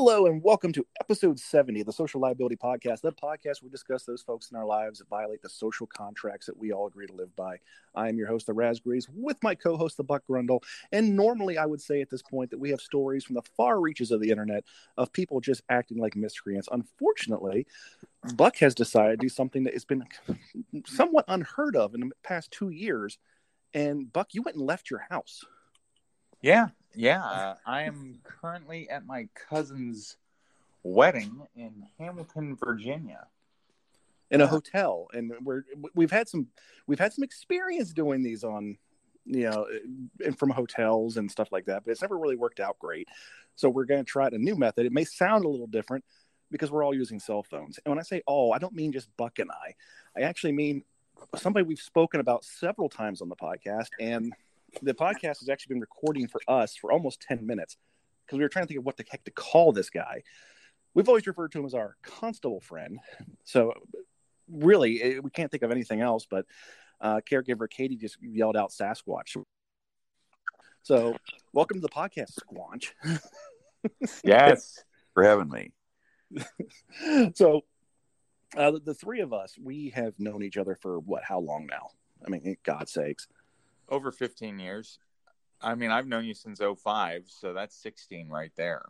[0.00, 4.04] Hello and welcome to episode 70 of the Social Liability Podcast, the podcast we discuss
[4.04, 7.12] those folks in our lives that violate the social contracts that we all agree to
[7.14, 7.56] live by.
[7.96, 10.62] I am your host, the Raspberries, with my co host, the Buck Grundle.
[10.92, 13.80] And normally I would say at this point that we have stories from the far
[13.80, 14.62] reaches of the internet
[14.96, 16.68] of people just acting like miscreants.
[16.70, 17.66] Unfortunately,
[18.36, 20.04] Buck has decided to do something that has been
[20.86, 23.18] somewhat unheard of in the past two years.
[23.74, 25.44] And Buck, you went and left your house.
[26.40, 27.24] Yeah, yeah.
[27.24, 30.16] Uh, I am currently at my cousin's
[30.82, 33.26] wedding in Hamilton, Virginia.
[34.30, 35.62] In a hotel, and we're
[35.94, 36.48] we've had some
[36.86, 38.76] we've had some experience doing these on,
[39.24, 39.66] you know,
[40.22, 43.08] and from hotels and stuff like that, but it's never really worked out great.
[43.56, 44.84] So we're going to try a new method.
[44.84, 46.04] It may sound a little different
[46.50, 47.78] because we're all using cell phones.
[47.78, 49.74] And when I say all, I don't mean just Buck and I.
[50.14, 50.82] I actually mean
[51.36, 54.34] somebody we've spoken about several times on the podcast and
[54.82, 57.76] the podcast has actually been recording for us for almost 10 minutes
[58.26, 60.22] because we were trying to think of what the heck to call this guy.
[60.94, 62.98] We've always referred to him as our constable friend.
[63.44, 63.72] So,
[64.50, 66.46] really, it, we can't think of anything else, but
[67.00, 69.36] uh, caregiver Katie just yelled out Sasquatch.
[70.82, 71.16] So,
[71.52, 72.92] welcome to the podcast, Squanch.
[74.24, 74.82] yes,
[75.14, 75.72] for having me.
[77.34, 77.62] so,
[78.56, 81.66] uh, the, the three of us, we have known each other for what, how long
[81.70, 81.90] now?
[82.26, 83.28] I mean, God's sakes
[83.88, 84.98] over 15 years.
[85.60, 88.82] I mean, I've known you since 05, so that's 16 right there.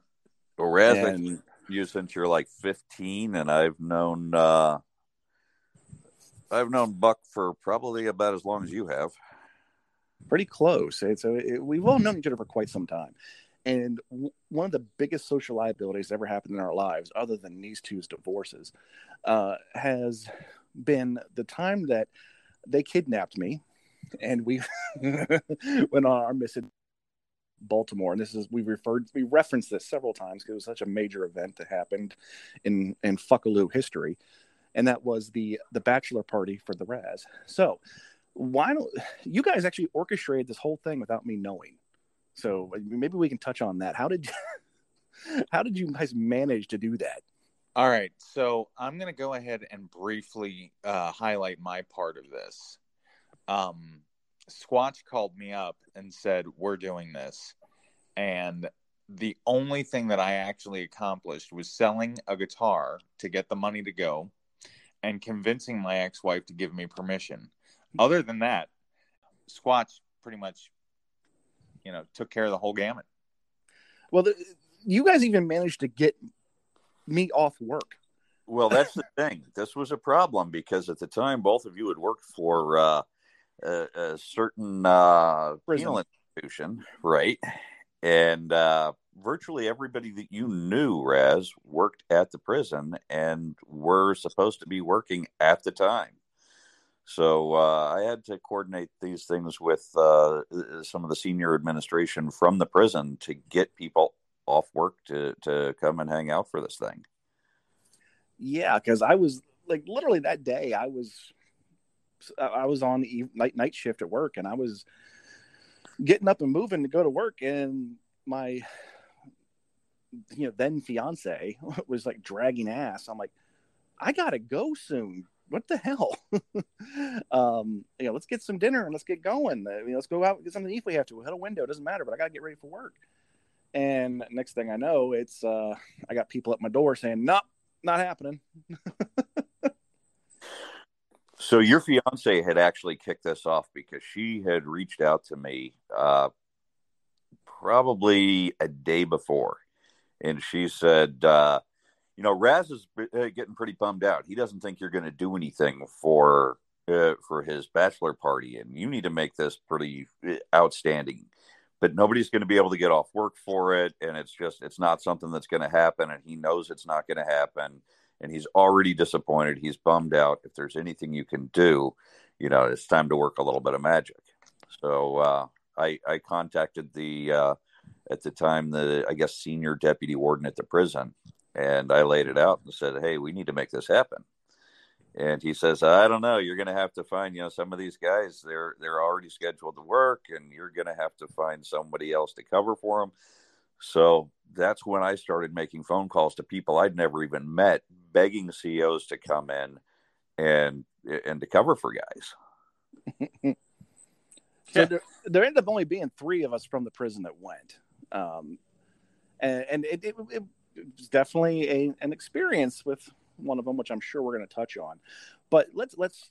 [0.59, 1.43] Well, Raz, and...
[1.69, 4.79] you since you're like 15, and I've known uh,
[6.51, 9.13] I've known Buck for probably about as long as you have.
[10.29, 10.99] Pretty close.
[10.99, 13.15] So it, we've all known each other for quite some time.
[13.65, 17.37] And w- one of the biggest social liabilities that ever happened in our lives, other
[17.37, 18.73] than these two's divorces,
[19.25, 20.29] uh, has
[20.75, 22.09] been the time that
[22.67, 23.61] they kidnapped me
[24.21, 24.61] and we
[25.03, 26.71] went on our mission
[27.61, 30.83] Baltimore, and this is we referred we referenced this several times because it was such
[30.83, 32.15] a major event that happened
[32.65, 34.17] in in Fuckaloo history,
[34.75, 37.25] and that was the the bachelor party for the Raz.
[37.47, 37.81] So
[38.35, 38.91] why don't
[39.25, 41.77] you guys actually orchestrated this whole thing without me knowing?
[42.35, 43.97] So maybe we can touch on that.
[43.97, 44.31] How did
[45.51, 47.23] how did you guys manage to do that?
[47.77, 52.29] All right, so I'm going to go ahead and briefly uh, highlight my part of
[52.29, 52.79] this
[53.49, 54.03] um,
[54.49, 57.55] Squatch called me up and said, We're doing this.
[58.17, 58.69] And
[59.09, 63.83] the only thing that I actually accomplished was selling a guitar to get the money
[63.83, 64.31] to go
[65.03, 67.51] and convincing my ex wife to give me permission.
[67.99, 68.69] Other than that,
[69.49, 70.71] Squatch pretty much,
[71.85, 73.07] you know, took care of the whole gamut.
[74.13, 74.35] Well, the,
[74.85, 76.17] you guys even managed to get
[77.07, 77.97] me off work.
[78.47, 79.45] Well, that's the thing.
[79.55, 83.03] This was a problem because at the time, both of you had worked for uh,
[83.63, 86.03] a, a certain uh, penal
[86.37, 87.39] institution, right?
[88.03, 88.93] And uh,
[89.23, 94.81] virtually everybody that you knew, Raz, worked at the prison and were supposed to be
[94.81, 96.13] working at the time.
[97.05, 100.43] So uh, I had to coordinate these things with uh,
[100.83, 104.15] some of the senior administration from the prison to get people
[104.45, 107.05] off work to to come and hang out for this thing.
[108.39, 111.33] Yeah, because I was like literally that day I was
[112.39, 114.85] I was on the night night shift at work, and I was
[116.05, 117.97] getting up and moving to go to work, and
[118.27, 118.61] my
[120.37, 123.09] you know then fiance was like dragging ass.
[123.09, 123.33] I'm like,
[123.99, 125.27] I gotta go soon.
[125.51, 126.15] What the hell?
[127.31, 129.65] um, you know, let's get some dinner and let's get going.
[129.67, 131.17] Uh, you know, let's go out and get something to eat if we have to.
[131.17, 131.65] We'll hit a window.
[131.65, 132.95] It doesn't matter, but I gotta get ready for work.
[133.75, 135.75] And next thing I know, it's uh,
[136.09, 137.43] I got people at my door saying, "Nope,
[137.83, 138.41] not happening."
[141.39, 145.75] So your fiance had actually kicked this off because she had reached out to me
[145.97, 146.31] uh,
[147.47, 149.59] probably a day before,
[150.21, 151.61] and she said, uh,
[152.17, 154.25] "You know, Raz is uh, getting pretty bummed out.
[154.27, 158.77] He doesn't think you're going to do anything for uh, for his bachelor party, and
[158.77, 161.27] you need to make this pretty uh, outstanding."
[161.81, 164.61] But nobody's going to be able to get off work for it, and it's just
[164.61, 167.81] it's not something that's going to happen, and he knows it's not going to happen
[168.21, 169.59] and he's already disappointed.
[169.59, 170.41] He's bummed out.
[170.45, 171.95] If there's anything you can do,
[172.39, 174.17] you know, it's time to work a little bit of magic.
[174.81, 177.55] So uh, I, I contacted the uh,
[178.11, 181.15] at the time the I guess senior deputy warden at the prison,
[181.55, 184.25] and I laid it out and said, "Hey, we need to make this happen."
[185.15, 186.39] And he says, "I don't know.
[186.39, 188.43] You're going to have to find you know some of these guys.
[188.47, 192.33] They're they're already scheduled to work, and you're going to have to find somebody else
[192.35, 193.13] to cover for them."
[193.81, 197.83] So that's when I started making phone calls to people I'd never even met,
[198.13, 199.79] begging CEOs to come in
[200.37, 200.85] and
[201.25, 202.35] and to cover for guys.
[204.73, 207.79] so there, there, ended up only being three of us from the prison that went,
[208.13, 208.59] um,
[209.41, 210.43] and, and it, it, it,
[210.77, 214.55] it's definitely a, an experience with one of them, which I'm sure we're going to
[214.55, 215.01] touch on.
[215.51, 216.31] But let's let's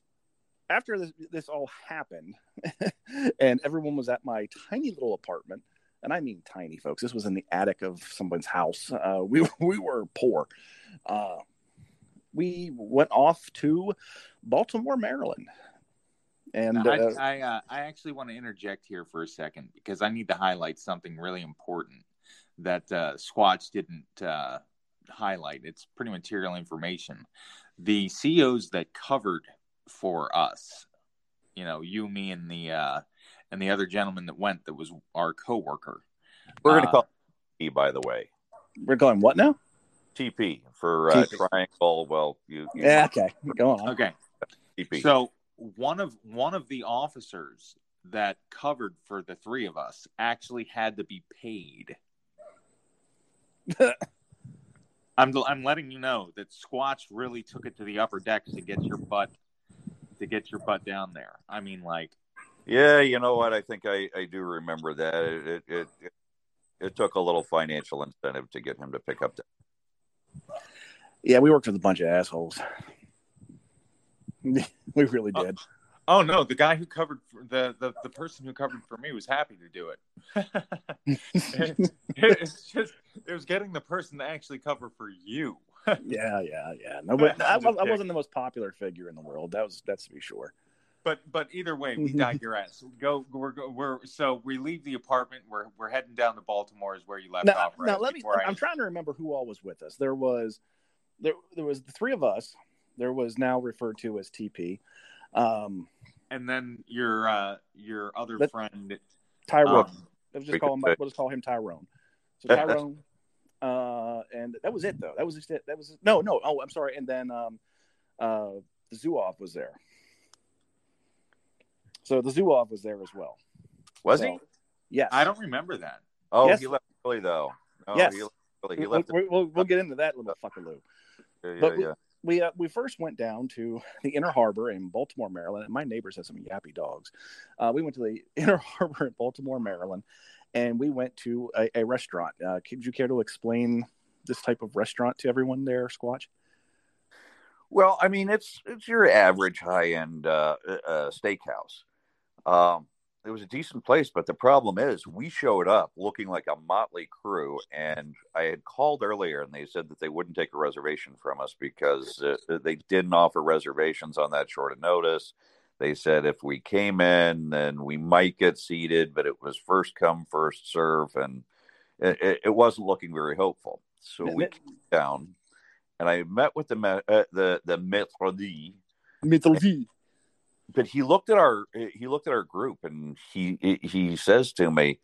[0.70, 2.36] after this, this all happened,
[3.40, 5.64] and everyone was at my tiny little apartment,
[6.04, 7.02] and I mean tiny, folks.
[7.02, 8.92] This was in the attic of someone's house.
[8.92, 10.48] Uh, we we were poor.
[11.06, 11.38] Uh,
[12.34, 13.94] we went off to
[14.44, 15.48] Baltimore, Maryland,
[16.54, 20.02] and I uh, I, uh, I actually want to interject here for a second because
[20.02, 22.04] I need to highlight something really important
[22.60, 24.60] that uh, Squatch didn't uh,
[25.10, 25.62] highlight.
[25.64, 27.26] It's pretty material information.
[27.80, 29.44] The CEOs that covered
[29.88, 30.88] for us,
[31.56, 33.02] you know, you, me, and the uh,
[33.52, 36.04] and the other gentleman that went that was our coworker.
[36.64, 37.08] We're going to Uh, call
[37.60, 38.30] it TP, by the way.
[38.86, 39.56] we're going what now?
[40.16, 41.48] TP for uh, TP.
[41.50, 42.06] triangle.
[42.08, 43.90] Well, you, you Yeah, okay, go on.
[43.90, 44.12] Okay,
[44.78, 45.02] TP.
[45.02, 50.64] so one of one of the officers that covered for the three of us actually
[50.66, 51.96] had to be paid.
[55.18, 58.62] I'm I'm letting you know that Squatch really took it to the upper decks to
[58.62, 59.32] get your butt
[60.20, 61.34] to get your butt down there.
[61.50, 62.12] I mean, like
[62.68, 63.54] yeah, you know what?
[63.54, 65.16] I think I, I do remember that.
[65.16, 65.64] It, it
[66.02, 66.12] it
[66.80, 69.44] it took a little financial incentive to get him to pick up the.
[71.24, 72.60] Yeah, we worked with a bunch of assholes.
[74.44, 74.64] we
[74.96, 75.58] really oh, did.
[76.08, 79.12] Oh no, the guy who covered for the, the the person who covered for me
[79.12, 81.20] was happy to do it.
[82.16, 82.94] it's just
[83.26, 85.58] it was getting the person to actually cover for you.
[86.06, 87.00] yeah, yeah, yeah.
[87.04, 89.52] No, but I, I'm I wasn't the most popular figure in the world.
[89.52, 90.54] That was that's to be sure.
[91.08, 92.84] But but either way, we digress.
[93.00, 95.44] Go we're go- we're so we leave the apartment.
[95.50, 96.98] We're we're heading down to Baltimore.
[96.98, 97.76] Is where you left Now, off.
[97.80, 98.20] now let me.
[98.20, 99.96] before I- I'm trying to remember who all was with us.
[99.96, 100.60] There was,
[101.22, 102.58] there there was the three of us.
[102.98, 104.80] There was now referred to as TP.
[105.34, 105.88] Um,
[106.30, 109.00] and then your uh your other Let- friend.
[109.48, 109.86] Tyrone.
[109.86, 110.82] um, Let's just call him.
[110.82, 111.88] could say- We'll just call him Tyrone.
[112.40, 112.98] So Tyrone,
[113.62, 115.14] uh, and that was it though.
[115.16, 115.64] That was just it.
[115.68, 116.42] That was no, no.
[116.44, 116.98] Oh, I'm sorry.
[116.98, 117.60] And then um,
[118.20, 118.50] uh,
[118.92, 119.72] the Zuoff was there.
[122.08, 123.38] So the Zuoff was there as well.
[124.06, 124.40] Was So, he?
[124.90, 125.10] Yes.
[125.12, 126.00] I don't remember that.
[126.32, 126.62] Oh, Yes.
[126.62, 127.52] he left early though.
[127.86, 128.16] No, Yes.
[128.16, 128.34] he left
[128.64, 128.78] early.
[128.78, 129.10] He We'll, left.
[129.12, 130.80] we'll, we'll, we'll get into that little fuckaloo.
[131.44, 131.94] yeah, yeah, but we- yeah.
[132.24, 135.66] we uh, we first went down to the Inner Harbor in Baltimore, Maryland.
[135.66, 137.12] And my neighbors have some yappy dogs.
[137.60, 140.04] Uh, we went to the Inner Harbor in Baltimore, Maryland,
[140.54, 142.34] and we went to a, a restaurant.
[142.46, 143.86] Uh, could you care to explain
[144.26, 146.28] this type of restaurant to everyone there, Squatch?
[147.70, 150.56] Well, I mean, it's it's your average high end uh,
[150.88, 151.84] uh, steakhouse.
[152.48, 152.88] Um,
[153.26, 156.56] it was a decent place, but the problem is we showed up looking like a
[156.66, 160.58] motley crew, and I had called earlier, and they said that they wouldn't take a
[160.58, 165.34] reservation from us because uh, they didn't offer reservations on that short of notice.
[165.78, 169.94] They said if we came in, then we might get seated, but it was first
[169.94, 171.44] come, first serve, and
[172.00, 173.82] it, it- wasn't looking very hopeful.
[174.00, 175.36] So we came down,
[176.00, 178.74] and I met with the uh, the the maître d',
[179.24, 179.86] Mittelvi.
[180.74, 184.70] But he looked at our he looked at our group and he he says to
[184.70, 185.00] me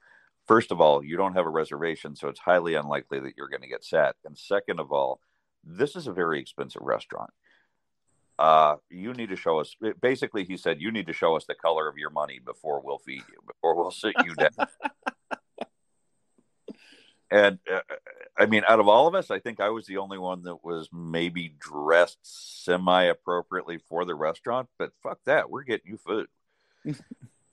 [0.46, 3.62] first of all you don't have a reservation so it's highly unlikely that you're going
[3.62, 4.16] to get sat.
[4.26, 5.20] And second of all
[5.64, 7.32] this is a very expensive restaurant.
[8.40, 11.56] Uh you need to show us basically he said you need to show us the
[11.56, 14.50] color of your money before we'll feed you before we'll sit you down.
[17.32, 17.80] And uh,
[18.38, 20.64] i mean out of all of us i think i was the only one that
[20.64, 22.20] was maybe dressed
[22.66, 26.28] semi appropriately for the restaurant but fuck that we're getting you food.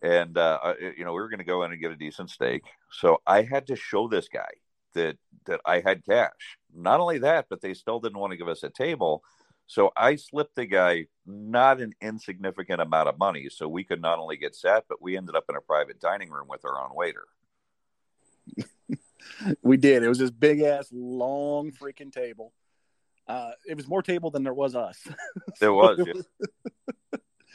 [0.03, 2.63] And uh you know we were going to go in and get a decent steak.
[2.91, 4.49] So i had to show this guy
[4.95, 6.57] that that i had cash.
[6.75, 9.23] Not only that but they still didn't want to give us a table.
[9.67, 14.19] So i slipped the guy not an insignificant amount of money so we could not
[14.19, 16.95] only get sat but we ended up in a private dining room with our own
[16.95, 17.27] waiter
[19.63, 20.03] We did.
[20.03, 22.53] It was this big ass, long freaking table.
[23.27, 24.99] Uh, it was more table than there was us.
[25.61, 26.27] There was, it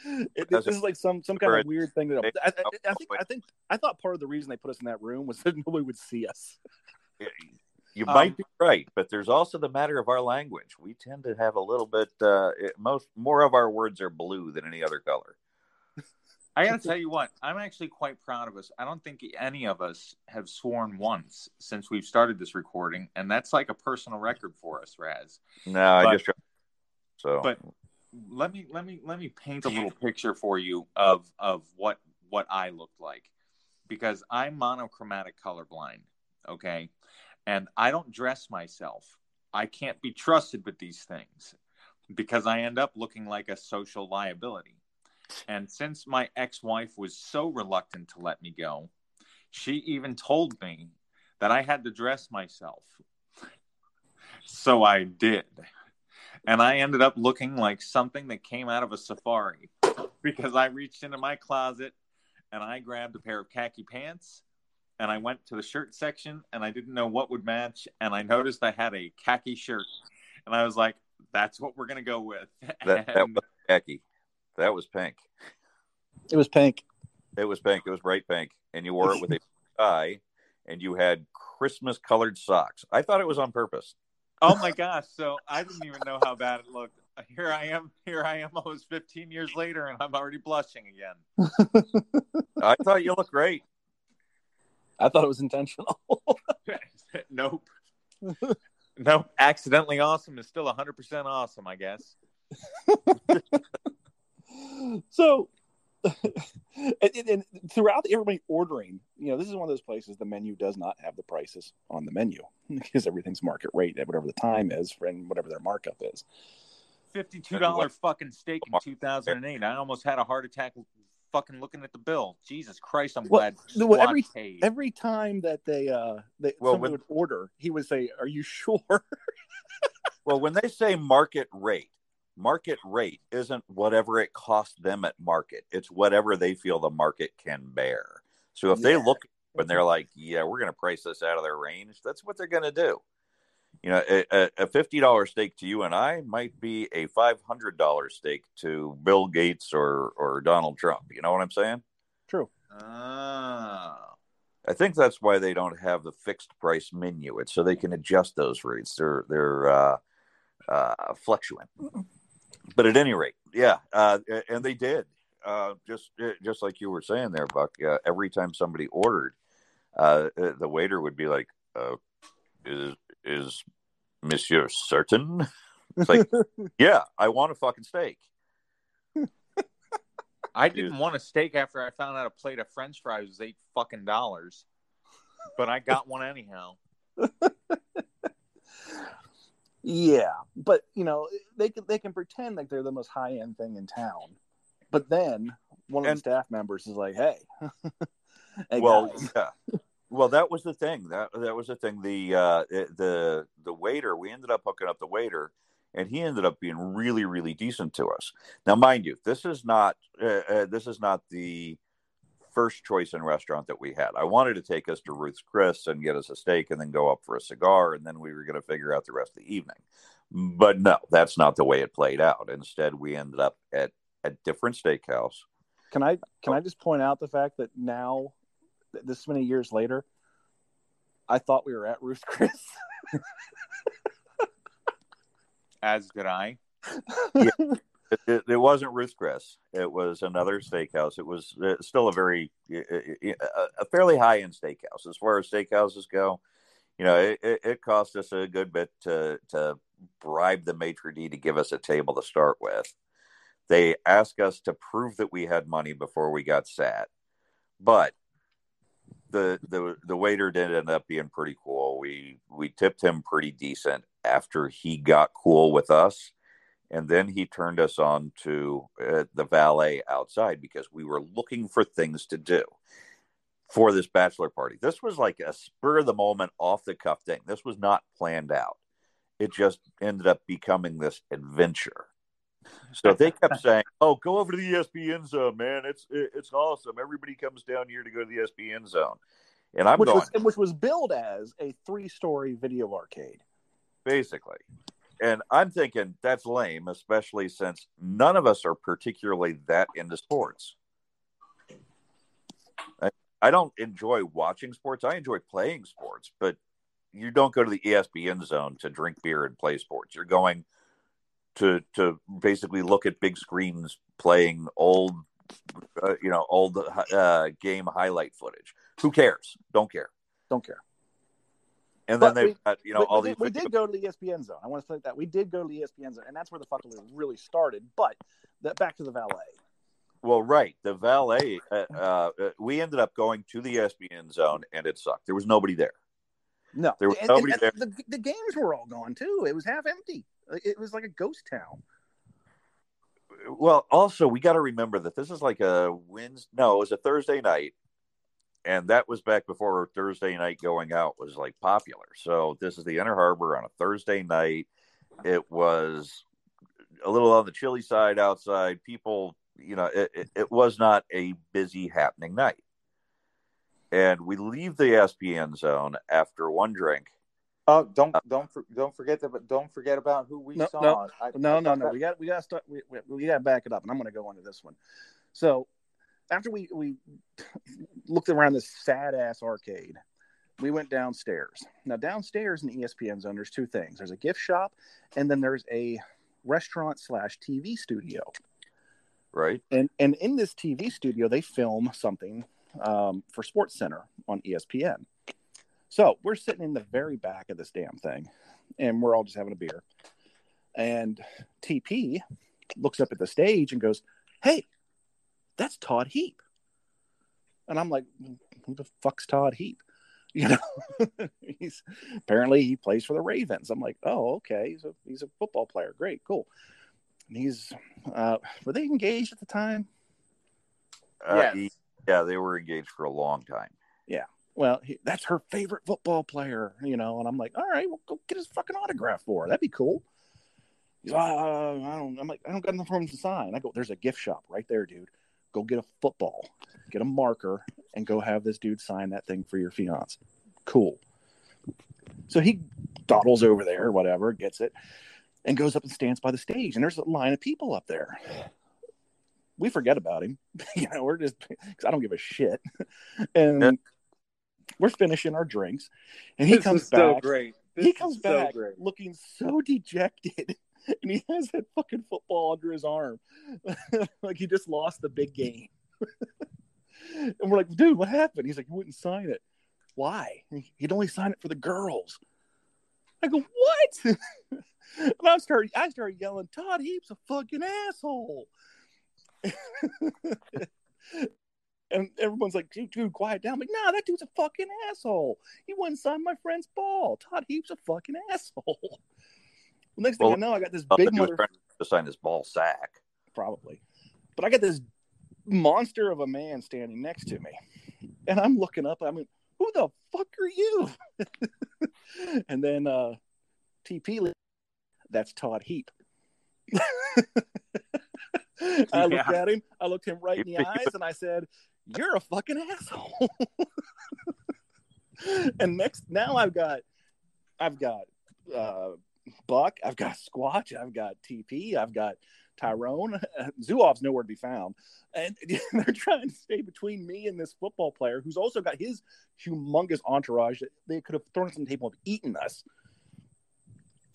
[0.04, 0.24] yeah.
[0.36, 3.10] it, this is like some some kind of weird thing that I, I, I think
[3.10, 5.26] Oh, I think I thought part of the reason they put us in that room
[5.26, 6.58] was that nobody would see us.
[7.94, 10.78] You Um, might be right, but there's also the matter of our language.
[10.78, 14.10] We tend to have a little bit uh, it, most more of our words are
[14.10, 15.36] blue than any other color.
[16.56, 18.70] I got to tell you what, I'm actually quite proud of us.
[18.78, 23.30] I don't think any of us have sworn once since we've started this recording, and
[23.30, 25.40] that's like a personal record for us, Raz.
[25.66, 26.30] No, I just
[27.18, 27.58] so But
[28.30, 32.00] let me let me let me paint a little picture for you of of what
[32.30, 33.24] what I looked like
[33.86, 36.00] because I'm monochromatic colorblind,
[36.48, 36.88] okay?
[37.46, 39.18] And I don't dress myself.
[39.52, 41.54] I can't be trusted with these things
[42.14, 44.75] because I end up looking like a social liability.
[45.48, 48.90] And since my ex-wife was so reluctant to let me go,
[49.50, 50.90] she even told me
[51.40, 52.82] that I had to dress myself.
[54.44, 55.44] So I did.
[56.46, 59.70] And I ended up looking like something that came out of a safari
[60.22, 61.92] because I reached into my closet
[62.52, 64.42] and I grabbed a pair of khaki pants
[64.98, 68.14] and I went to the shirt section and I didn't know what would match and
[68.14, 69.86] I noticed I had a khaki shirt
[70.46, 70.94] and I was like,
[71.32, 72.48] that's what we're gonna go with.
[72.84, 74.00] That, that was khaki.
[74.56, 75.16] That was pink.
[76.30, 76.82] It was pink.
[77.36, 77.82] It was pink.
[77.86, 79.38] It was bright pink, and you wore it with a
[79.78, 80.20] tie,
[80.66, 82.84] and you had Christmas colored socks.
[82.90, 83.94] I thought it was on purpose.
[84.42, 85.04] oh my gosh!
[85.14, 86.98] So I didn't even know how bad it looked.
[87.34, 87.90] Here I am.
[88.04, 91.50] Here I am, almost 15 years later, and I'm already blushing again.
[92.62, 93.62] I thought you looked great.
[94.98, 96.00] I thought it was intentional.
[97.30, 97.62] nope.
[98.98, 99.30] nope.
[99.38, 102.16] Accidentally awesome is still 100% awesome, I guess.
[105.10, 105.48] So
[106.04, 110.24] and, and- and throughout everybody ordering you know this is one of those places the
[110.24, 112.38] menu does not have the prices on the menu
[112.70, 116.24] because everything's market rate at whatever the time is and whatever their markup is
[117.14, 119.62] $52 fucking steak in 2008.
[119.62, 120.74] I almost had a heart attack
[121.32, 122.36] fucking looking at the bill.
[122.46, 123.56] Jesus Christ, I'm Well, glad
[123.88, 124.60] well, every- paid.
[124.62, 128.26] every time that they uh they Well, somebody when- would order he would say are
[128.26, 128.82] you sure
[130.26, 131.88] Well, when they say market rate,
[132.36, 135.64] market rate isn't whatever it costs them at market.
[135.70, 138.06] It's whatever they feel the market can bear.
[138.54, 139.18] So if they look
[139.58, 142.36] and they're like, "Yeah, we're going to price this out of their range," that's what
[142.36, 143.00] they're going to do.
[143.82, 147.06] You know, a, a- a fifty dollar steak to you and I might be a
[147.06, 151.04] five hundred dollar steak to Bill Gates or or Donald Trump.
[151.10, 151.82] You know what I'm saying?
[152.28, 154.14] true Ah.
[154.68, 157.38] I think that's why they don't have the fixed price menu.
[157.38, 158.96] It's so they can adjust those rates.
[158.96, 159.96] They're they're uh,
[160.68, 161.68] uh, fluctuant.
[162.74, 164.18] But at any rate, yeah, uh,
[164.48, 165.06] and they did.
[165.44, 166.10] Uh, just
[166.42, 167.70] just like you were saying there, Buck.
[167.82, 169.34] Uh, every time somebody ordered,
[169.96, 171.94] uh, the waiter would be like, uh,
[172.64, 172.94] "Is
[173.24, 173.64] is
[174.22, 175.46] Monsieur certain?"
[175.98, 176.28] It's like,
[176.78, 178.18] "Yeah, I want a fucking steak."
[180.54, 183.40] I didn't want a steak after I found out a plate of French fries was
[183.40, 184.66] eight fucking dollars,
[185.56, 186.76] but I got one anyhow.
[189.88, 193.56] Yeah but you know they can they can pretend like they're the most high end
[193.56, 194.34] thing in town
[194.90, 195.54] but then
[195.88, 197.36] one of And- the staff members is like hey,
[198.70, 199.50] hey well, yeah.
[200.08, 201.08] Well, that was the thing.
[201.08, 202.00] That that was the thing.
[202.00, 204.16] The uh, the the waiter.
[204.16, 205.50] We ended up hooking up the waiter,
[205.94, 208.32] and he ended up being really, really decent to us.
[208.66, 211.76] Now, mind you, this is not uh, uh, this is not the
[212.56, 214.08] first choice in restaurant that we had.
[214.16, 216.90] I wanted to take us to Ruth's Chris and get us a steak, and then
[216.90, 219.32] go up for a cigar, and then we were going to figure out the rest
[219.36, 219.76] of the evening.
[220.32, 222.48] But no, that's not the way it played out.
[222.50, 223.92] Instead, we ended up at
[224.24, 225.34] a different steakhouse.
[225.92, 226.54] Can I can oh.
[226.54, 228.32] I just point out the fact that now,
[229.04, 230.06] this many years later,
[231.28, 232.50] I thought we were at Ruth Chris.
[235.82, 236.56] As did I.
[238.26, 239.56] It, it, wasn't Ruth's Chris.
[239.72, 241.18] It was another steakhouse.
[241.18, 242.78] It was uh, still a very, uh,
[243.28, 246.40] uh, a fairly high end steakhouse as far as steakhouses go.
[246.98, 249.78] You know, it, it, it cost us a good bit to to
[250.20, 252.94] bribe the maitre d to give us a table to start with.
[253.68, 257.08] They asked us to prove that we had money before we got sat,
[257.80, 258.14] but
[259.30, 261.98] the the the waiter did end up being pretty cool.
[261.98, 266.32] We we tipped him pretty decent after he got cool with us
[266.90, 271.68] and then he turned us on to uh, the valet outside because we were looking
[271.68, 272.62] for things to do
[273.68, 274.78] for this bachelor party.
[274.80, 277.40] This was like a spur of the moment, off the cuff thing.
[277.46, 278.76] This was not planned out.
[279.38, 282.06] It just ended up becoming this adventure.
[282.92, 285.82] So they kept saying, "Oh, go over to the ESPN zone, man.
[285.84, 286.96] It's it's awesome.
[287.00, 289.16] Everybody comes down here to go to the ESPN zone."
[289.74, 293.40] And I'm which going, was which was billed as a three story video arcade.
[294.04, 294.56] basically.
[295.20, 300.76] And I'm thinking that's lame, especially since none of us are particularly that into sports.
[303.00, 305.04] I, I don't enjoy watching sports.
[305.04, 306.56] I enjoy playing sports, but
[307.12, 310.14] you don't go to the ESPN zone to drink beer and play sports.
[310.14, 310.64] You're going
[311.56, 315.12] to to basically look at big screens playing old,
[316.02, 316.78] uh, you know, old
[317.12, 318.74] uh, game highlight footage.
[319.00, 319.56] Who cares?
[319.72, 320.10] Don't care.
[320.50, 320.82] Don't care.
[322.08, 323.38] And then they've we- got you know we, all we, these.
[323.38, 324.58] we did go to the ESPN zone.
[324.62, 326.58] I want to say that we did go to the ESPN zone, and that's where
[326.58, 327.82] the fucking really started.
[327.96, 328.16] But
[328.62, 329.32] that back to the valet.
[330.22, 330.74] Well, right.
[330.82, 334.98] The valet, uh, uh, uh, we ended up going to the ESPN zone and it
[334.98, 335.26] sucked.
[335.26, 335.92] There was nobody there.
[336.74, 337.72] No, There was And- nobody and- there.
[337.76, 339.44] The, the games were all gone too.
[339.46, 340.24] It was half empty.
[340.64, 341.82] It was like a ghost town.
[343.48, 346.48] Well, also, we got to remember that this is like a Wednesday.
[346.56, 347.74] No, it was a Thursday night.
[348.66, 352.04] And that was back before Thursday night going out was like popular.
[352.16, 354.66] So this is the Inner Harbor on a Thursday night.
[355.24, 356.24] It was
[357.04, 358.82] a little on the chilly side outside.
[358.82, 362.58] People, you know, it, it, it was not a busy happening night.
[363.92, 367.06] And we leave the ESPN zone after one drink.
[367.68, 369.30] Oh, don't don't don't forget that.
[369.30, 370.80] But don't forget about who we No, saw.
[370.80, 371.84] no, I- no, I no, no.
[371.86, 372.64] that- We got we got to start.
[372.68, 374.62] We, we, we got to back it up, and I'm going to go into this
[374.62, 374.74] one.
[375.32, 375.66] So
[376.30, 376.94] after we we
[378.08, 379.96] looked around this sad ass arcade,
[380.60, 381.62] we went downstairs.
[381.84, 383.98] Now downstairs in the ESPN zone, there's two things.
[383.98, 384.72] There's a gift shop,
[385.16, 385.98] and then there's a
[386.44, 388.22] restaurant slash TV studio.
[389.32, 389.60] Right.
[389.70, 392.44] And and in this TV studio, they film something
[392.80, 395.04] um, for Sports Center on ESPN.
[395.88, 398.28] So we're sitting in the very back of this damn thing,
[398.78, 399.82] and we're all just having a beer.
[400.74, 401.20] And
[401.62, 402.20] TP
[402.76, 404.02] looks up at the stage and goes,
[404.42, 404.66] "Hey,
[405.56, 406.40] that's Todd Heap."
[407.68, 408.04] And I'm like,
[408.66, 409.82] "Who the fuck's Todd Heap?"
[410.36, 411.82] You know, he's
[412.14, 413.70] apparently he plays for the Ravens.
[413.70, 414.68] I'm like, "Oh, okay.
[414.72, 415.94] He's a he's a football player.
[415.96, 416.46] Great, cool."
[417.28, 417.72] And he's
[418.14, 418.36] uh,
[418.66, 419.86] were they engaged at the time?
[421.26, 421.54] Uh, Yes.
[421.54, 421.72] he-
[422.06, 423.70] yeah, they were engaged for a long time.
[424.06, 424.24] Yeah.
[424.54, 427.18] Well, he, that's her favorite football player, you know.
[427.18, 429.48] And I'm like, all right, well, go get his fucking autograph for her.
[429.48, 430.02] That'd be cool.
[431.02, 432.18] He's like, uh, I don't.
[432.20, 433.54] I'm like, I don't got enough room to sign.
[433.54, 435.08] I go, there's a gift shop right there, dude.
[435.56, 436.46] Go get a football,
[436.90, 440.18] get a marker, and go have this dude sign that thing for your fiance.
[440.66, 440.98] Cool.
[442.28, 442.60] So he
[443.06, 444.74] dawdles over there, whatever, gets it,
[445.46, 446.74] and goes up and stands by the stage.
[446.74, 448.18] And there's a line of people up there.
[449.56, 450.36] We forget about him.
[450.76, 452.60] you know, we're just because I don't give a shit.
[453.34, 453.70] and Yeah.
[454.78, 455.88] we're finishing our drinks,
[456.38, 457.22] and he This comes is so back.
[457.22, 457.54] great.
[457.76, 458.78] he comes so back great.
[458.78, 460.56] looking so dejected,
[461.02, 463.18] and he has that fucking football under his arm,
[464.22, 465.68] like he just lost the big game.
[467.14, 468.46] and we're like, dude, what happened?
[468.46, 469.42] He's like, you wouldn't sign it.
[469.94, 470.42] Why?
[470.76, 472.18] He'd only sign it for the girls.
[473.22, 474.16] I go, what?
[474.98, 478.46] and I start, I start yelling, Todd Heap's a fucking asshole.
[481.90, 483.54] and everyone's like, dude, dude, quiet down.
[483.54, 485.38] I'm like, nah, that dude's a fucking asshole.
[485.66, 487.16] He wouldn't sign my friend's ball.
[487.16, 489.00] Todd Heap's a fucking asshole.
[489.96, 491.84] The next thing Well, I know, I got this big that he was mother to
[491.84, 492.90] sign his ball sack.
[493.34, 493.80] probably.
[494.36, 494.80] But I got this
[495.46, 497.50] monster of a man standing next to me.
[498.28, 499.26] And I'm looking up, I mean,
[499.58, 500.90] who the fuck are you?
[502.48, 503.14] and then uh
[503.88, 504.32] TP
[505.10, 505.90] that's Todd Heap.
[508.92, 509.30] I looked Yeah.
[509.32, 511.46] at him, I looked him right in the He- he eyes, and I said,
[511.86, 513.30] You're a fucking asshole.
[515.60, 516.80] and next now I've got
[517.58, 518.02] I've got
[518.54, 518.90] uh
[519.46, 522.16] Buck, I've got Squatch, I've got TP, I've got
[522.56, 523.20] Tyrone.
[523.62, 524.74] Zuov's nowhere to be found.
[525.14, 525.36] And
[525.72, 529.02] they're trying to stay between me and this football player who's also got his
[529.44, 532.64] humongous entourage that they could have thrown us on the table and eaten us.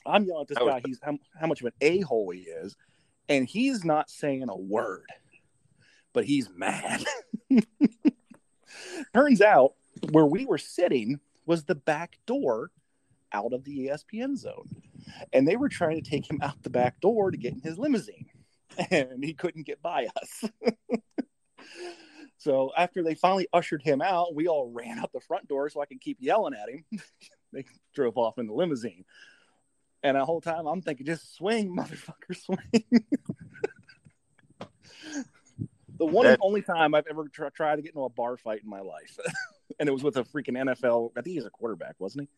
[0.06, 2.76] I'm yelling at this guy, he's how, how much of an a hole he is,
[3.30, 5.06] and he's not saying a word,
[6.12, 7.04] but he's mad.
[9.14, 9.76] Turns out
[10.10, 12.72] where we were sitting was the back door
[13.32, 14.82] out of the ESPN zone.
[15.34, 17.78] And they were trying to take him out the back door to get in his
[17.78, 18.28] limousine.
[18.90, 20.50] And he couldn't get by us.
[22.38, 25.82] so after they finally ushered him out, we all ran out the front door so
[25.82, 26.86] I could keep yelling at him.
[27.52, 29.04] they drove off in the limousine.
[30.04, 33.04] And the whole time I'm thinking, just swing, motherfucker, swing.
[35.98, 38.62] the one and only time I've ever tr- tried to get into a bar fight
[38.64, 39.20] in my life.
[39.80, 41.12] and it was with a freaking NFL.
[41.18, 42.30] I think he's a quarterback, wasn't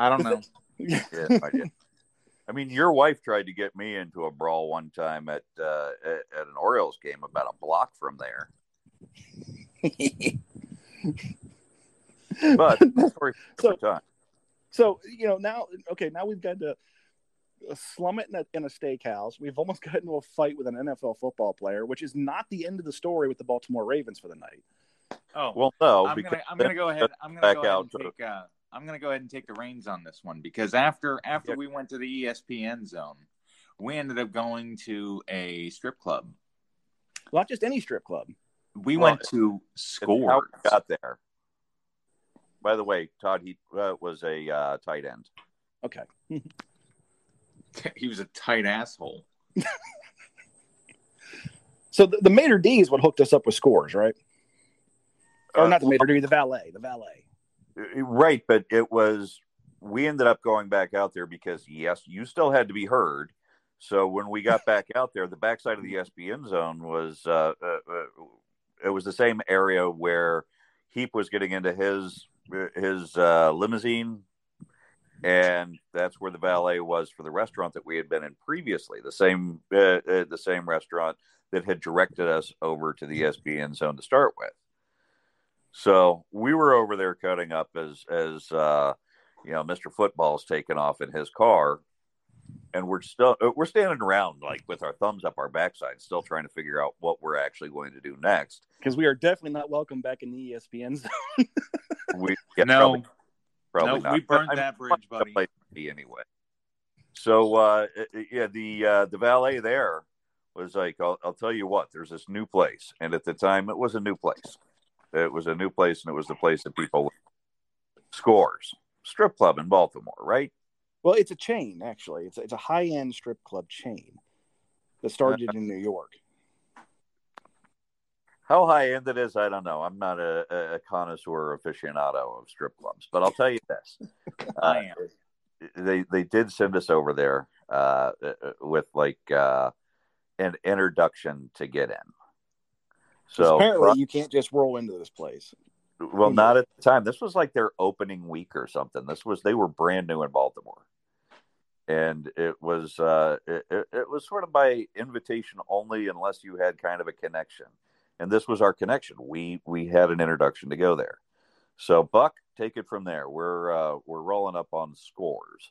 [0.00, 0.40] I don't know.
[0.82, 1.02] Yeah,
[1.42, 1.70] I did.
[2.48, 5.90] I mean, your wife tried to get me into a brawl one time at uh,
[6.04, 8.48] at, at an Orioles game about a block from there.
[12.56, 12.78] But
[13.10, 14.00] story for So- time.
[14.72, 16.70] So you know now, okay, now we've got to
[17.68, 19.40] uh, slum it in a, in a steakhouse.
[19.40, 22.66] We've almost got into a fight with an NFL football player, which is not the
[22.66, 24.62] end of the story with the Baltimore Ravens for the night.
[25.34, 27.10] Oh, Well, no, I'm gonna I'm gonna go ahead.
[27.20, 28.26] I'm gonna back go ahead out and to- take.
[28.26, 31.56] Uh, I'm gonna go ahead and take the reins on this one because after after
[31.56, 33.16] we went to the ESPN zone,
[33.78, 36.28] we ended up going to a strip club.
[37.32, 38.28] Not just any strip club.
[38.76, 41.18] We Well, went to it's how we got there.
[42.62, 45.28] By the way, Todd he uh, was a uh, tight end.
[45.84, 46.02] Okay,
[47.96, 49.24] he was a tight asshole.
[51.90, 54.14] so the, the maitre d is what hooked us up with scores, right?
[55.56, 57.24] Or Uh, not the maitre d, the valet, the valet.
[57.76, 59.40] Right, but it was
[59.80, 63.32] we ended up going back out there because yes, you still had to be heard.
[63.78, 67.52] So when we got back out there, the backside of the ESPN zone was uh,
[67.62, 68.04] uh, uh,
[68.84, 70.44] it was the same area where
[70.90, 72.26] Heap was getting into his
[72.74, 74.22] his uh, limousine,
[75.22, 79.00] and that's where the valet was for the restaurant that we had been in previously.
[79.02, 81.16] The same uh, uh, the same restaurant
[81.52, 84.52] that had directed us over to the ESPN zone to start with.
[85.72, 88.94] So we were over there cutting up as as uh,
[89.44, 89.92] you know, Mr.
[89.92, 91.80] Football's taking off in his car,
[92.74, 96.22] and we're still uh, we're standing around like with our thumbs up our backside, still
[96.22, 98.66] trying to figure out what we're actually going to do next.
[98.78, 101.10] Because we are definitely not welcome back in the ESPN zone.
[102.16, 103.04] we yeah, no, probably,
[103.72, 104.12] probably no, not.
[104.12, 105.32] we burned But, I that mean, bridge, it's a buddy.
[105.32, 106.22] place to be anyway.
[107.14, 107.86] So uh,
[108.32, 110.02] yeah, the uh, the valet there
[110.54, 113.70] was like, I'll, I'll tell you what, there's this new place, and at the time
[113.70, 114.58] it was a new place.
[115.12, 117.12] It was a new place, and it was the place that people
[118.12, 120.52] scores strip club in Baltimore, right?
[121.02, 122.26] well, it's a chain actually.
[122.26, 124.18] It's it's a high end strip club chain
[125.02, 126.12] that started in New York.
[128.42, 129.82] How high end it is, I don't know.
[129.82, 133.98] I'm not a, a connoisseur aficionado of strip clubs, but I'll tell you this:
[134.62, 134.96] I Uh, am.
[135.76, 139.70] they they did send us over there uh, uh, with like uh,
[140.38, 141.96] an introduction to get in.
[143.36, 145.54] 'Cause So apparently, you can't just roll into this place.
[145.98, 147.04] well, not at the time.
[147.04, 149.06] This was like their opening week or something.
[149.06, 150.86] This was they were brand new in Baltimore,
[151.86, 156.56] and it was uh, it, it, it was sort of by invitation only, unless you
[156.56, 157.66] had kind of a connection.
[158.18, 159.16] And this was our connection.
[159.20, 161.18] We we had an introduction to go there.
[161.76, 163.28] So Buck, take it from there.
[163.28, 165.70] We're uh, we're rolling up on scores.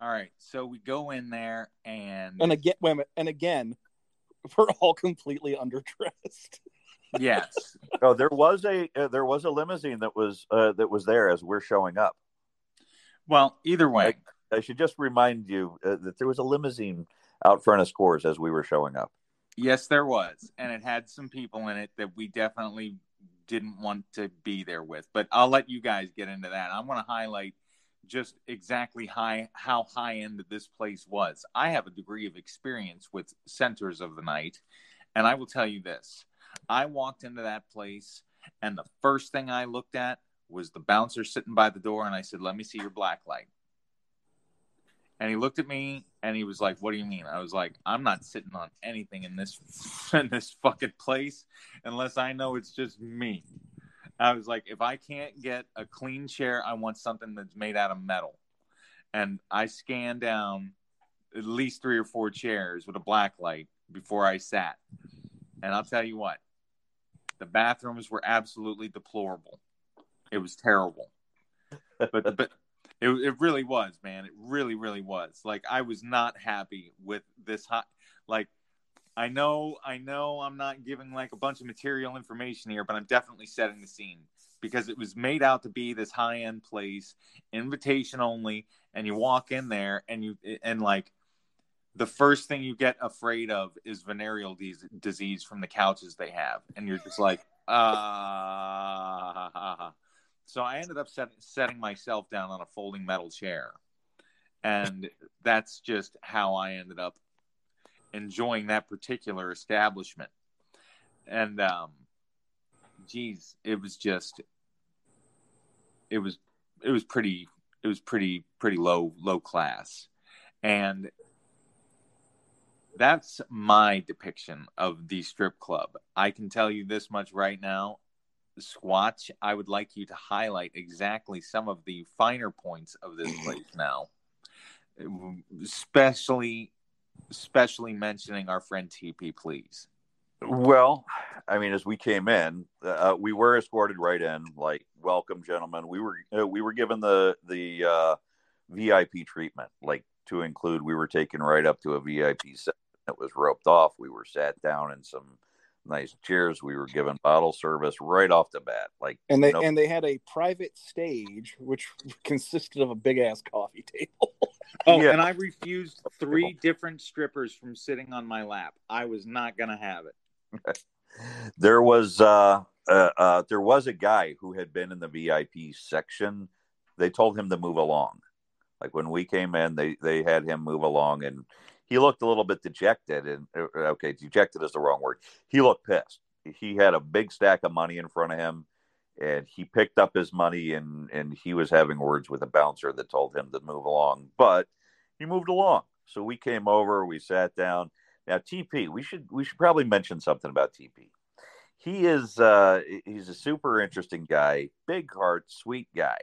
[0.00, 3.76] All right, so we go in there and, And again, wait a minute, and again,
[4.56, 6.60] we're all completely underdressed.
[7.18, 11.04] Yes, Oh, there was a uh, there was a limousine that was uh, that was
[11.04, 12.16] there as we're showing up.
[13.26, 14.14] well, either way,
[14.52, 17.06] I should just remind you uh, that there was a limousine
[17.44, 19.10] out front of Scores as we were showing up.
[19.56, 22.96] yes, there was, and it had some people in it that we definitely
[23.48, 25.08] didn't want to be there with.
[25.12, 26.70] But I'll let you guys get into that.
[26.70, 27.54] I want to highlight
[28.06, 31.44] just exactly high how high end this place was.
[31.54, 34.60] I have a degree of experience with centers of the night,
[35.16, 36.24] and I will tell you this:
[36.68, 38.22] I walked into that place,
[38.62, 42.14] and the first thing I looked at was the bouncer sitting by the door, and
[42.14, 43.48] I said, "Let me see your black light."
[45.20, 47.52] And he looked at me and he was like, "What do you mean?" I was
[47.52, 49.60] like, "I'm not sitting on anything in this
[50.14, 51.44] in this fucking place
[51.84, 53.44] unless I know it's just me."
[54.20, 57.76] I was like, "If I can't get a clean chair, I want something that's made
[57.76, 58.38] out of metal."
[59.12, 60.72] And I scanned down
[61.36, 64.76] at least three or four chairs with a black light before I sat.
[65.62, 66.38] And I'll tell you what,
[67.38, 69.60] the bathrooms were absolutely deplorable.
[70.30, 71.10] It was terrible.
[71.98, 72.50] But but
[73.00, 74.24] it, it really was, man.
[74.24, 75.40] It really, really was.
[75.44, 77.86] Like I was not happy with this hot.
[78.26, 78.48] Like
[79.16, 82.94] I know, I know, I'm not giving like a bunch of material information here, but
[82.94, 84.20] I'm definitely setting the scene
[84.60, 87.14] because it was made out to be this high end place,
[87.52, 91.10] invitation only, and you walk in there and you and like
[91.98, 96.30] the first thing you get afraid of is venereal dis- disease from the couches they
[96.30, 99.12] have, and you're just like, ah.
[100.46, 103.72] So I ended up set, setting myself down on a folding metal chair,
[104.62, 105.10] and
[105.42, 107.16] that's just how I ended up
[108.14, 110.30] enjoying that particular establishment.
[111.26, 111.90] And um,
[113.06, 114.40] geez, it was just,
[116.10, 116.38] it was,
[116.82, 117.48] it was pretty,
[117.82, 120.06] it was pretty, pretty low, low class,
[120.62, 121.10] and
[122.98, 125.90] that's my depiction of the strip club.
[126.16, 127.98] I can tell you this much right now.
[128.58, 133.32] Squatch, I would like you to highlight exactly some of the finer points of this
[133.44, 134.08] place now.
[135.62, 136.72] Especially
[137.30, 139.86] especially mentioning our friend TP, please.
[140.42, 141.04] Well,
[141.46, 145.86] I mean, as we came in, uh, we were escorted right in, like welcome, gentlemen.
[145.86, 148.16] We were uh, we were given the the uh,
[148.70, 150.82] VIP treatment, like to include.
[150.82, 152.74] We were taken right up to a VIP set
[153.08, 153.94] that was roped off.
[153.98, 155.38] We were sat down in some
[155.86, 156.62] nice chairs.
[156.62, 159.86] We were given bottle service right off the bat, like And they no- and they
[159.86, 161.88] had a private stage which
[162.24, 164.32] consisted of a big ass coffee table.
[164.86, 165.10] Oh, Yeah.
[165.12, 168.74] and I refused three different strippers from sitting on my lap.
[168.88, 170.78] I was not going to have it.
[171.56, 175.74] there was uh, uh, uh, there was a guy who had been in the VIP
[175.74, 176.48] section.
[176.98, 178.20] They told him to move along.
[178.80, 181.44] Like when we came in, they they had him move along, and
[181.88, 183.26] he looked a little bit dejected.
[183.26, 185.18] And uh, okay, dejected is the wrong word.
[185.48, 186.20] He looked pissed.
[186.44, 188.64] He had a big stack of money in front of him,
[189.20, 192.92] and he picked up his money and and he was having words with a bouncer
[192.92, 194.28] that told him to move along.
[194.38, 194.66] But
[195.18, 195.82] he moved along.
[196.06, 197.90] So we came over, we sat down.
[198.26, 201.10] Now TP, we should we should probably mention something about TP.
[201.78, 206.18] he is uh, he's a super interesting guy, big heart, sweet guy.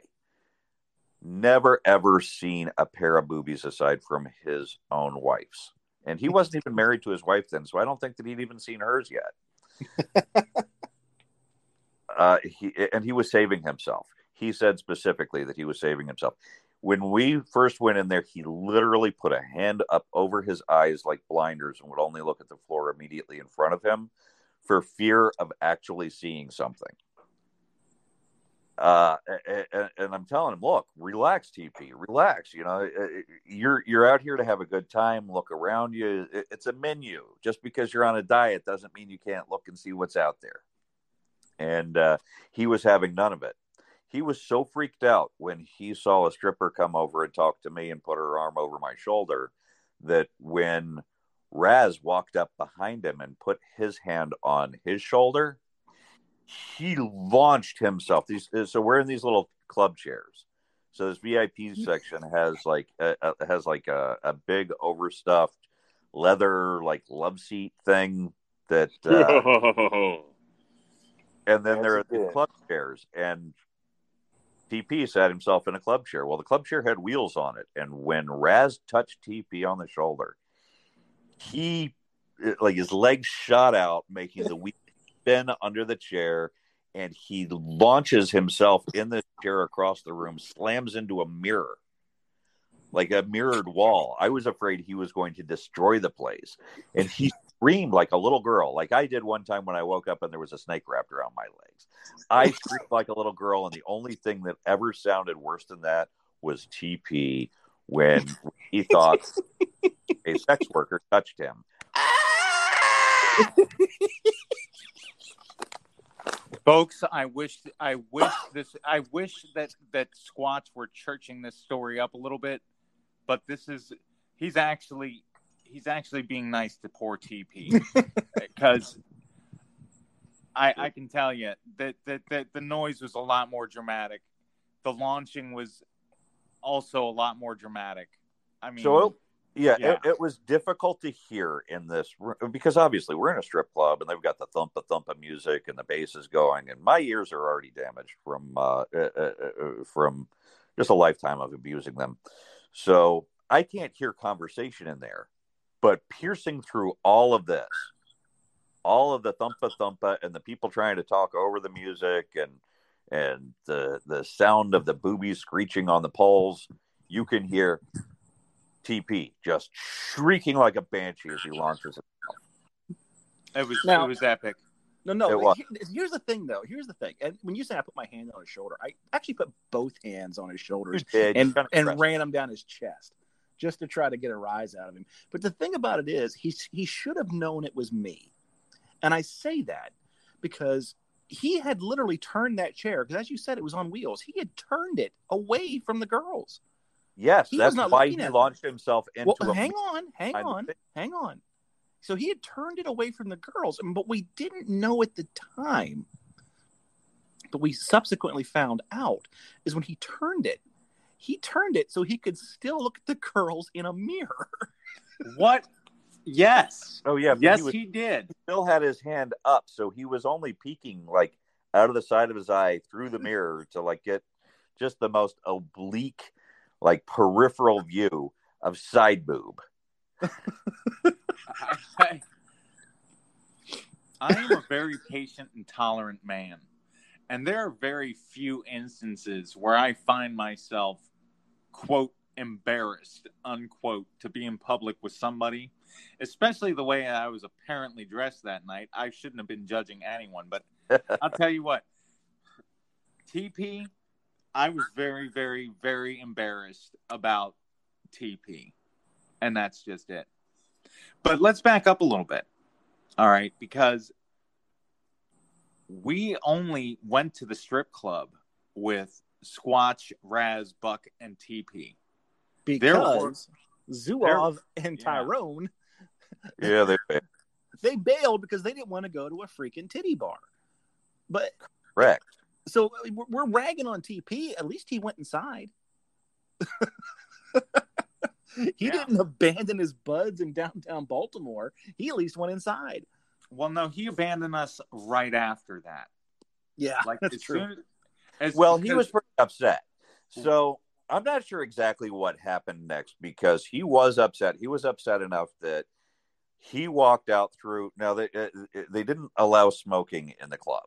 [1.28, 5.72] Never ever seen a pair of boobies aside from his own wife's,
[6.04, 8.38] and he wasn't even married to his wife then, so I don't think that he'd
[8.38, 10.46] even seen hers yet.
[12.16, 14.06] uh, he and he was saving himself.
[14.34, 16.34] He said specifically that he was saving himself.
[16.80, 21.02] When we first went in there, he literally put a hand up over his eyes
[21.04, 24.10] like blinders and would only look at the floor immediately in front of him
[24.62, 26.94] for fear of actually seeing something.
[28.78, 29.16] Uh,
[29.72, 32.52] and, and, I'm telling him, look, relax, TP, relax.
[32.52, 32.86] You know,
[33.46, 35.30] you're you're out here to have a good time.
[35.30, 36.26] Look around you.
[36.50, 37.24] It's a menu.
[37.42, 40.36] Just because you're on a diet doesn't mean you can't look and see what's out
[40.42, 40.60] there.
[41.58, 42.18] And uh,
[42.52, 43.56] he was having none of it.
[44.08, 47.70] He was so freaked out when he saw a stripper come over and talk to
[47.70, 49.52] me and put her arm over my shoulder
[50.02, 51.02] that when
[51.50, 55.58] Raz walked up behind him and put his hand on his shoulder.
[56.46, 58.26] He launched himself.
[58.26, 60.46] These uh, so we're in these little club chairs.
[60.92, 61.82] So this VIP mm-hmm.
[61.82, 65.58] section has like a, a, has like a, a big overstuffed
[66.12, 68.32] leather like love seat thing
[68.68, 68.90] that.
[71.46, 73.54] Uh, and then there are the club chairs and
[74.70, 76.26] TP sat himself in a club chair.
[76.26, 79.88] Well, the club chair had wheels on it, and when Raz touched TP on the
[79.88, 80.36] shoulder,
[81.38, 81.94] he
[82.60, 84.74] like his legs shot out, making the wheel
[85.26, 86.52] spin under the chair,
[86.94, 91.78] and he launches himself in the chair across the room, slams into a mirror,
[92.92, 94.16] like a mirrored wall.
[94.20, 96.56] I was afraid he was going to destroy the place,
[96.94, 100.08] and he screamed like a little girl, like I did one time when I woke
[100.08, 101.86] up and there was a snake wrapped around my legs.
[102.30, 105.82] I screamed like a little girl, and the only thing that ever sounded worse than
[105.82, 106.08] that
[106.40, 107.50] was TP
[107.86, 108.24] when
[108.70, 109.20] he thought
[110.24, 111.64] a sex worker touched him.
[116.64, 122.00] Folks, I wish I wish this I wish that that Squatch were churching this story
[122.00, 122.62] up a little bit,
[123.26, 123.92] but this is
[124.34, 125.24] he's actually
[125.64, 127.82] he's actually being nice to poor TP
[128.34, 128.98] because
[130.54, 134.22] I I can tell you that, that that the noise was a lot more dramatic.
[134.84, 135.82] The launching was
[136.62, 138.08] also a lot more dramatic.
[138.62, 139.16] I mean, so
[139.56, 139.92] yeah, yeah.
[139.92, 143.72] It, it, was difficult to hear in this room because obviously we're in a strip
[143.72, 146.68] club and they've got the thump a thump of music and the bass is going,
[146.68, 150.28] and my ears are already damaged from uh, uh, uh, uh, from
[150.78, 152.18] just a lifetime of abusing them.
[152.72, 155.28] So I can't hear conversation in there,
[155.80, 157.68] but piercing through all of this,
[158.82, 162.52] all of the thumpa thumpa and the people trying to talk over the music and
[163.10, 166.68] and the the sound of the boobies screeching on the poles,
[167.08, 167.80] you can hear
[168.86, 172.96] TP just shrieking like a banshee as he launches it.
[173.54, 174.54] It was now, it was epic.
[175.04, 175.54] No, no.
[175.92, 176.62] Here's the thing, though.
[176.66, 177.14] Here's the thing.
[177.20, 179.94] And when you say I put my hand on his shoulder, I actually put both
[180.04, 183.12] hands on his shoulders and and ran them down his chest
[183.58, 185.06] just to try to get a rise out of him.
[185.30, 188.30] But the thing about it is, he he should have known it was me,
[189.02, 189.92] and I say that
[190.40, 190.94] because
[191.28, 194.20] he had literally turned that chair because, as you said, it was on wheels.
[194.20, 196.60] He had turned it away from the girls.
[197.16, 198.72] Yes, he that's why he launched them.
[198.72, 199.34] himself into.
[199.40, 201.40] Well, hang on, hang on, hang on.
[202.00, 205.26] So he had turned it away from the girls, but we didn't know at the
[205.56, 206.06] time.
[207.50, 209.26] But we subsequently found out
[209.64, 210.60] is when he turned it,
[211.16, 214.48] he turned it so he could still look at the girls in a mirror.
[215.36, 215.64] what?
[216.24, 217.02] Yes.
[217.06, 217.34] Oh yeah.
[217.38, 218.28] Yes, he, was, he did.
[218.44, 221.38] Still had his hand up, so he was only peeking like
[221.72, 224.22] out of the side of his eye through the mirror to like get
[224.78, 226.32] just the most oblique
[226.86, 229.60] like peripheral view of side boob.
[231.98, 232.20] I,
[234.20, 236.58] I am a very patient and tolerant man.
[237.28, 241.00] And there are very few instances where I find myself,
[241.72, 245.72] quote, embarrassed, unquote, to be in public with somebody,
[246.20, 248.90] especially the way I was apparently dressed that night.
[248.94, 250.62] I shouldn't have been judging anyone, but
[251.20, 251.82] I'll tell you what,
[253.34, 253.86] TP
[254.56, 257.54] I was very, very, very embarrassed about
[258.10, 258.72] TP.
[259.42, 260.26] And that's just it.
[261.22, 262.46] But let's back up a little bit.
[263.18, 263.52] All right.
[263.60, 264.10] Because
[265.88, 268.30] we only went to the strip club
[268.74, 271.96] with Squatch, Raz, Buck, and TP.
[272.64, 273.48] Because
[273.92, 275.68] Zuov and Tyrone.
[276.62, 277.22] Yeah, they bailed.
[277.82, 280.38] they bailed because they didn't want to go to a freaking titty bar.
[281.28, 281.50] But
[281.94, 282.24] correct
[282.68, 282.90] so
[283.28, 284.52] we're ragging on TP.
[284.56, 285.70] At least he went inside.
[288.56, 288.90] he yeah.
[288.90, 291.72] didn't abandon his buds in downtown Baltimore.
[291.96, 293.04] He at least went inside.
[293.50, 296.08] Well, no, he abandoned us right after that.
[296.76, 297.60] Yeah, Like that's as true.
[297.60, 297.76] soon
[298.40, 299.82] as Well, he was pretty upset.
[300.30, 304.56] So I'm not sure exactly what happened next because he was upset.
[304.58, 305.86] He was upset enough that
[306.58, 307.92] he walked out through.
[307.96, 308.48] Now they uh,
[308.90, 310.84] they didn't allow smoking in the club,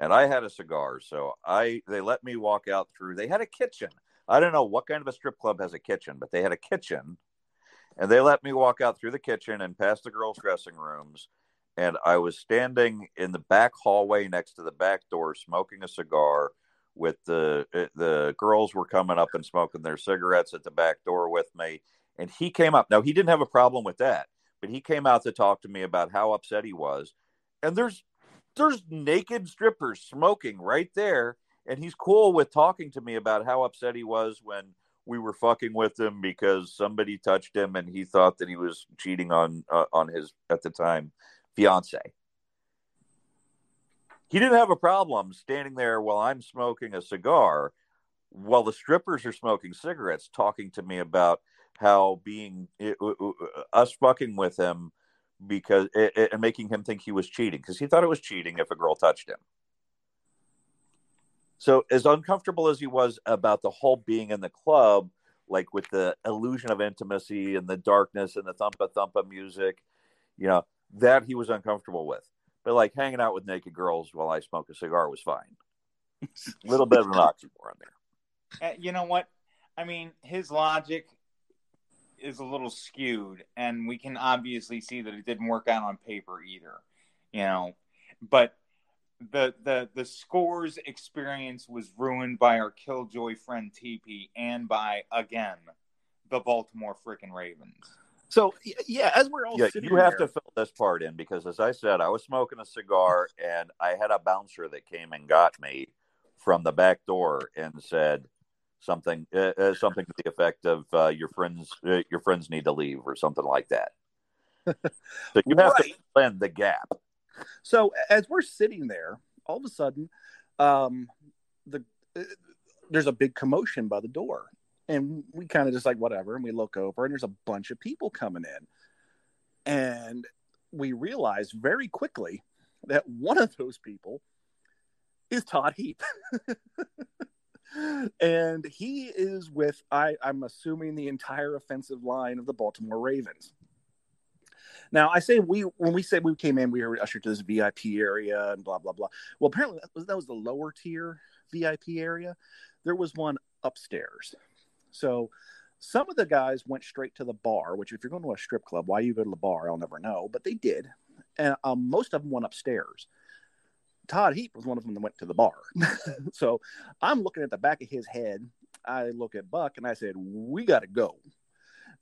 [0.00, 3.14] and I had a cigar, so I they let me walk out through.
[3.14, 3.90] They had a kitchen.
[4.26, 6.52] I don't know what kind of a strip club has a kitchen, but they had
[6.52, 7.18] a kitchen,
[7.98, 11.28] and they let me walk out through the kitchen and past the girls' dressing rooms.
[11.76, 15.88] And I was standing in the back hallway next to the back door, smoking a
[15.88, 16.52] cigar
[16.94, 20.96] with the uh, the girls were coming up and smoking their cigarettes at the back
[21.04, 21.80] door with me
[22.18, 24.26] and he came up now he didn't have a problem with that
[24.60, 27.14] but he came out to talk to me about how upset he was
[27.62, 28.02] and there's
[28.56, 31.36] there's naked strippers smoking right there
[31.66, 34.74] and he's cool with talking to me about how upset he was when
[35.06, 38.86] we were fucking with him because somebody touched him and he thought that he was
[38.98, 41.12] cheating on uh, on his at the time
[41.56, 41.98] fiance.
[44.28, 47.72] He didn't have a problem standing there while I'm smoking a cigar
[48.30, 51.40] while the strippers are smoking cigarettes talking to me about
[51.78, 52.96] how being it,
[53.72, 54.92] us fucking with him
[55.46, 58.58] because it, and making him think he was cheating because he thought it was cheating
[58.58, 59.38] if a girl touched him
[61.58, 65.10] so as uncomfortable as he was about the whole being in the club
[65.48, 69.78] like with the illusion of intimacy and the darkness and the thumpa thumpa music
[70.36, 72.28] you know that he was uncomfortable with
[72.64, 75.56] but like hanging out with naked girls while I smoke a cigar was fine.
[76.22, 76.28] A
[76.64, 78.70] little bit of an oxymoron there.
[78.70, 79.28] Uh, you know what?
[79.76, 81.06] I mean, his logic
[82.20, 85.96] is a little skewed, and we can obviously see that it didn't work out on
[86.06, 86.74] paper either.
[87.32, 87.76] You know,
[88.22, 88.56] but
[89.32, 95.56] the the the scores experience was ruined by our killjoy friend TP and by again
[96.30, 97.74] the Baltimore freaking Ravens.
[98.28, 98.54] So
[98.86, 101.46] yeah, as we're all Yeah, sitting you have there- to fill this part in because,
[101.46, 105.12] as I said, I was smoking a cigar and I had a bouncer that came
[105.12, 105.88] and got me
[106.38, 108.28] from the back door and said
[108.80, 112.64] something, uh, uh, something to the effect of uh, "your friends, uh, your friends need
[112.64, 113.92] to leave" or something like that.
[114.66, 115.94] so you have Right.
[116.14, 116.88] to in the gap.
[117.62, 120.10] So as we're sitting there, all of a sudden,
[120.58, 121.08] um,
[121.66, 121.84] the
[122.16, 122.22] uh,
[122.90, 124.46] there's a big commotion by the door,
[124.88, 127.70] and we kind of just like whatever, and we look over, and there's a bunch
[127.70, 130.26] of people coming in, and
[130.72, 132.42] we realize very quickly
[132.86, 134.22] that one of those people
[135.30, 136.02] is Todd Heap.
[138.20, 143.52] and he is with I, I'm assuming the entire offensive line of the Baltimore Ravens.
[144.92, 147.40] Now I say we when we say we came in, we were ushered to this
[147.40, 149.08] VIP area and blah blah blah.
[149.38, 151.20] Well, apparently that was that was the lower tier
[151.52, 152.36] VIP area.
[152.84, 154.34] There was one upstairs.
[154.90, 155.30] So
[155.78, 158.38] some of the guys went straight to the bar, which if you're going to a
[158.38, 160.28] strip club, why you go to the bar, I'll never know.
[160.30, 160.88] But they did,
[161.38, 163.06] and um, most of them went upstairs.
[164.10, 165.52] Todd Heap was one of them that went to the bar.
[166.32, 166.60] so
[167.00, 168.44] I'm looking at the back of his head.
[168.84, 171.16] I look at Buck and I said, "We got to go."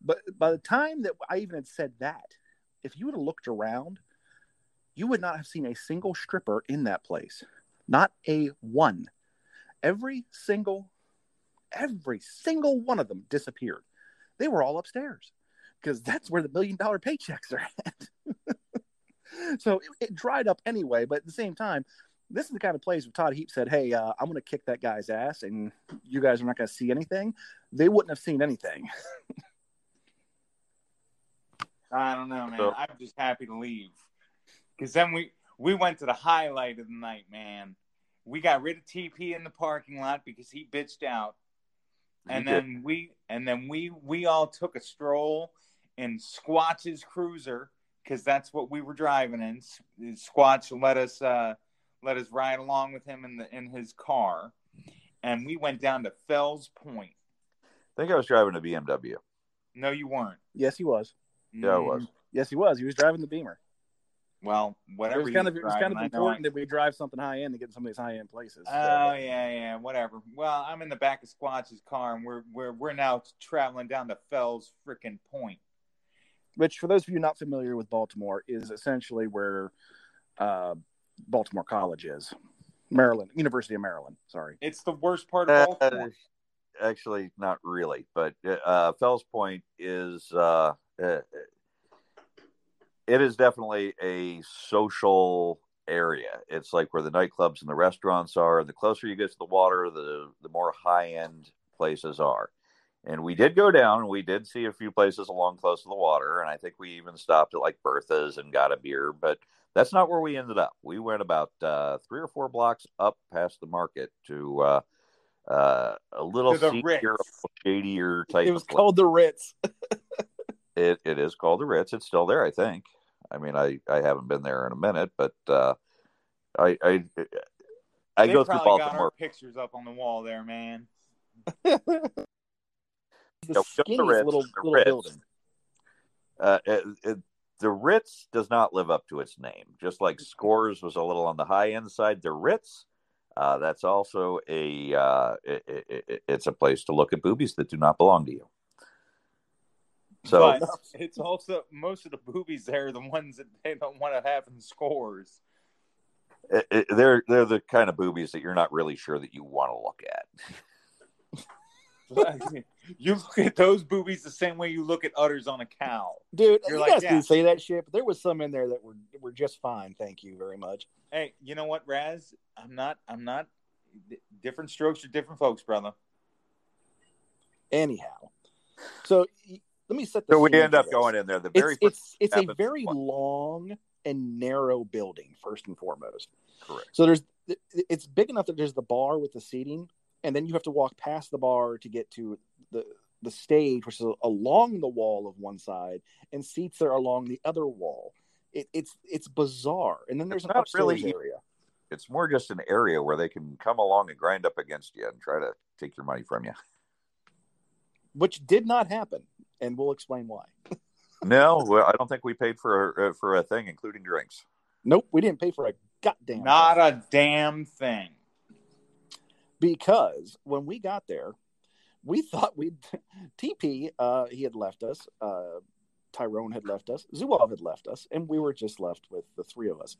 [0.02, 2.36] But by the time that I even had said that,
[2.82, 4.00] if you would have looked around,
[4.94, 7.44] you would not have seen a single stripper in that place.
[7.86, 9.10] Not a one.
[9.82, 10.88] Every single,
[11.72, 13.84] every single one of them disappeared.
[14.38, 15.32] They were all upstairs
[15.82, 18.08] because that's where the million dollar paychecks are at.
[19.58, 21.04] so it, it dried up anyway.
[21.04, 21.84] But at the same time,
[22.30, 24.40] this is the kind of place where Todd Heap said, "Hey, uh, I'm going to
[24.42, 25.72] kick that guy's ass, and
[26.04, 27.34] you guys are not going to see anything."
[27.72, 28.88] They wouldn't have seen anything.
[31.92, 32.58] I don't know, man.
[32.58, 33.92] So- I'm just happy to leave
[34.76, 37.74] because then we we went to the highlight of the night, man.
[38.24, 41.34] We got rid of TP in the parking lot because he bitched out,
[42.28, 42.64] and You did.
[42.64, 45.52] then we and then we we all took a stroll
[45.96, 47.70] in Squatch's cruiser
[48.08, 50.14] because that's what we were driving in.
[50.14, 51.54] Squatch let us uh,
[52.02, 54.52] let us ride along with him in the in his car,
[55.22, 57.12] and we went down to Fells Point.
[57.96, 59.14] I think I was driving a BMW.
[59.74, 60.38] No, you weren't.
[60.54, 61.14] Yes, he was.
[61.52, 62.02] Yeah, I was.
[62.02, 62.78] Mm, Yes, he was.
[62.78, 63.58] He was driving the Beamer.
[64.42, 65.22] Well, It whatever.
[65.22, 67.40] was kind of it was kind driving, of I important that we drive something high
[67.42, 68.64] end to get some of these high end places.
[68.68, 70.20] Oh yeah, yeah, whatever.
[70.34, 74.08] Well, I'm in the back of Squatch's car, and we're we're we're now traveling down
[74.08, 75.58] to Fells freaking Point.
[76.58, 79.70] Which, for those of you not familiar with Baltimore, is essentially where
[80.38, 80.74] uh,
[81.28, 82.34] Baltimore College is.
[82.90, 84.16] Maryland, University of Maryland.
[84.26, 84.56] Sorry.
[84.60, 86.10] It's the worst part of Uh, Baltimore.
[86.82, 91.20] actually, not really, but uh, Fells Point is uh, uh,
[93.06, 96.40] it is definitely a social area.
[96.48, 99.38] It's like where the nightclubs and the restaurants are, and the closer you get to
[99.38, 102.50] the water, the the more high end places are.
[103.08, 105.88] And we did go down and we did see a few places along close to
[105.88, 106.40] the water.
[106.40, 109.38] And I think we even stopped at like Bertha's and got a beer, but
[109.74, 110.72] that's not where we ended up.
[110.82, 114.80] We went about uh, three or four blocks up past the market to uh,
[115.50, 117.04] uh, a little seedier, Ritz.
[117.04, 119.54] a little shadier type It was called the Ritz.
[120.76, 121.92] It, it is called the Ritz.
[121.92, 122.84] It's still there, I think.
[123.32, 125.74] I mean, I, I haven't been there in a minute, but uh,
[126.56, 127.04] I I
[128.16, 129.10] I they go through probably got our Baltimore.
[129.18, 130.86] pictures up on the wall there, man.
[133.46, 134.84] the No, just the Ritz, little the little Ritz.
[134.86, 135.22] building.
[136.40, 137.18] Uh, it, it,
[137.60, 139.64] the Ritz does not live up to its name.
[139.80, 142.84] Just like Scores was a little on the high end side, the Ritz.
[143.36, 147.54] Uh, that's also a uh, it, it, it- it's a place to look at boobies
[147.54, 148.48] that do not belong to you.
[150.24, 153.98] So but it's also most of the boobies there are the ones that they don't
[154.00, 155.40] want to have in scores.
[156.50, 159.42] it, it, they're they're the kind of boobies that you're not really sure that you
[159.44, 160.26] want to look at.
[162.96, 166.14] you look at those boobies the same way you look at udders on a cow.
[166.34, 167.08] Dude, You're you like, guys yeah.
[167.10, 169.94] can say that shit, but there was some in there that were were just fine.
[169.98, 170.86] Thank you very much.
[171.12, 172.34] Hey, you know what, Raz?
[172.56, 172.98] I'm not.
[173.08, 173.46] I'm not.
[174.42, 175.92] Different strokes for different folks, brother.
[177.70, 178.30] Anyhow,
[179.04, 179.26] so
[179.88, 180.92] let me set the So we end up this.
[180.94, 181.38] going in there.
[181.38, 182.96] The very It's first it's it's a very one.
[182.96, 186.28] long and narrow building first and foremost.
[186.66, 186.88] correct.
[186.92, 187.22] So there's
[187.88, 189.88] it's big enough that there's the bar with the seating,
[190.24, 192.38] and then you have to walk past the bar to get to
[192.72, 192.84] the
[193.22, 196.00] the stage, which is along the wall of one side,
[196.32, 198.12] and seats are along the other wall.
[198.52, 201.34] It, it's it's bizarre, and then there's It's an upstairs really- area.
[201.90, 205.08] It's more just an area where they can come along and grind up against you
[205.08, 206.52] and try to take your money from you.
[208.14, 209.22] which did not happen,
[209.60, 210.44] and we'll explain why.
[211.24, 214.44] No, well, I don't think we paid for uh, for a thing, including drinks.
[214.84, 216.84] Nope, we didn't pay for a goddamn Not thing.
[216.84, 218.10] a damn thing.
[219.60, 221.32] because when we got there,
[222.04, 222.76] we thought we'd
[223.38, 223.90] TP.
[223.98, 225.06] Uh, he had left us.
[225.20, 225.60] Uh,
[226.12, 227.06] Tyrone had left us.
[227.14, 229.96] Zuov had left us, and we were just left with the three of us.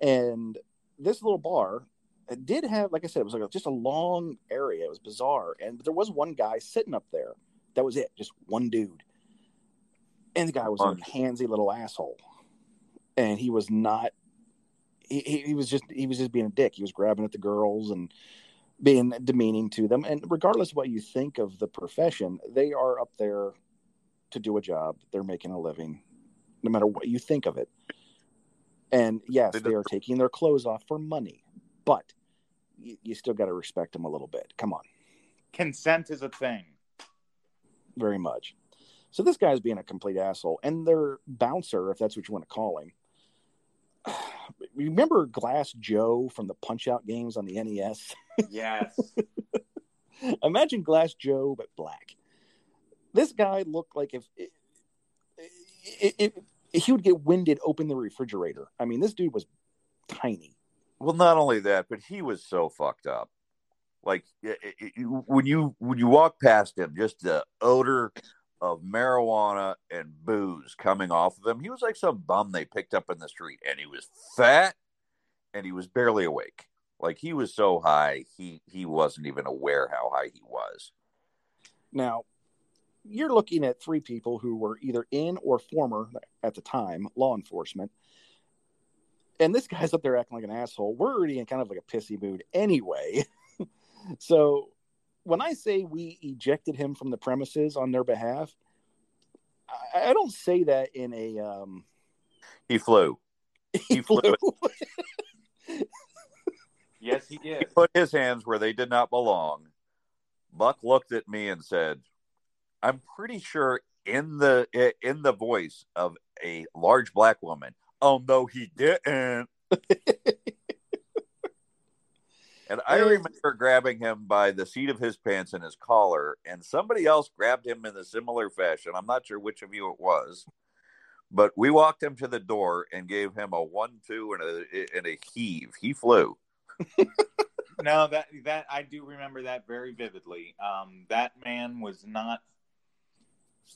[0.00, 0.58] And
[0.98, 1.86] this little bar
[2.44, 4.84] did have, like I said, it was like a, just a long area.
[4.84, 7.32] It was bizarre, and there was one guy sitting up there.
[7.74, 9.02] That was it, just one dude.
[10.36, 11.00] And the guy was a Fun.
[11.00, 12.18] handsy little asshole,
[13.16, 14.12] and he was not.
[15.08, 16.74] He, he, he was just he was just being a dick.
[16.74, 18.12] He was grabbing at the girls and
[18.82, 20.04] being demeaning to them.
[20.04, 23.52] And regardless of what you think of the profession, they are up there
[24.30, 24.96] to do a job.
[25.12, 26.02] They're making a living,
[26.62, 27.68] no matter what you think of it.
[28.92, 31.44] And yes, They they are taking their clothes off for money,
[31.84, 32.12] but
[32.78, 34.54] you, you still got to respect them a little bit.
[34.56, 34.82] Come on,
[35.52, 36.64] Consent is a thing.
[37.96, 38.54] very much.
[39.10, 42.44] So this guy's being a complete asshole, and their bouncer, if that's what you want
[42.48, 42.92] to call him.
[44.74, 48.14] Remember Glass Joe from the Punch Out games on the NES?
[48.50, 48.98] Yes.
[50.42, 52.14] Imagine Glass Joe but black.
[53.14, 54.50] This guy looked like if it,
[55.82, 56.34] it, it,
[56.72, 58.68] he would get winded open the refrigerator.
[58.78, 59.46] I mean, this dude was
[60.08, 60.56] tiny.
[61.00, 63.30] Well, not only that, but he was so fucked up.
[64.04, 68.12] Like it- it- it- when you when you walk past him, just the odor
[68.60, 71.60] of marijuana and booze coming off of him.
[71.60, 74.74] He was like some bum they picked up in the street, and he was fat,
[75.54, 76.66] and he was barely awake.
[77.00, 80.92] Like he was so high, he he wasn't even aware how high he was.
[81.92, 82.24] Now,
[83.04, 86.08] you're looking at three people who were either in or former
[86.42, 87.90] at the time law enforcement.
[89.40, 90.94] And this guy's up there acting like an asshole.
[90.94, 93.24] We're already in kind of like a pissy mood anyway.
[94.18, 94.70] so
[95.28, 98.56] when I say we ejected him from the premises on their behalf,
[99.94, 101.84] I, I don't say that in a um
[102.68, 103.18] He flew.
[103.88, 104.40] He flew it.
[107.00, 107.58] yes, he did.
[107.58, 109.66] He put his hands where they did not belong.
[110.50, 112.00] Buck looked at me and said,
[112.82, 114.66] "I'm pretty sure in the
[115.02, 119.50] in the voice of a large black woman." Oh no, he didn't.
[122.70, 126.62] And I remember grabbing him by the seat of his pants and his collar, and
[126.64, 128.92] somebody else grabbed him in a similar fashion.
[128.94, 130.44] I'm not sure which of you it was,
[131.30, 135.06] but we walked him to the door and gave him a one-two and a and
[135.06, 135.72] a heave.
[135.80, 136.36] He flew.
[137.80, 140.56] No, that that I do remember that very vividly.
[140.60, 142.40] Um, that man was not.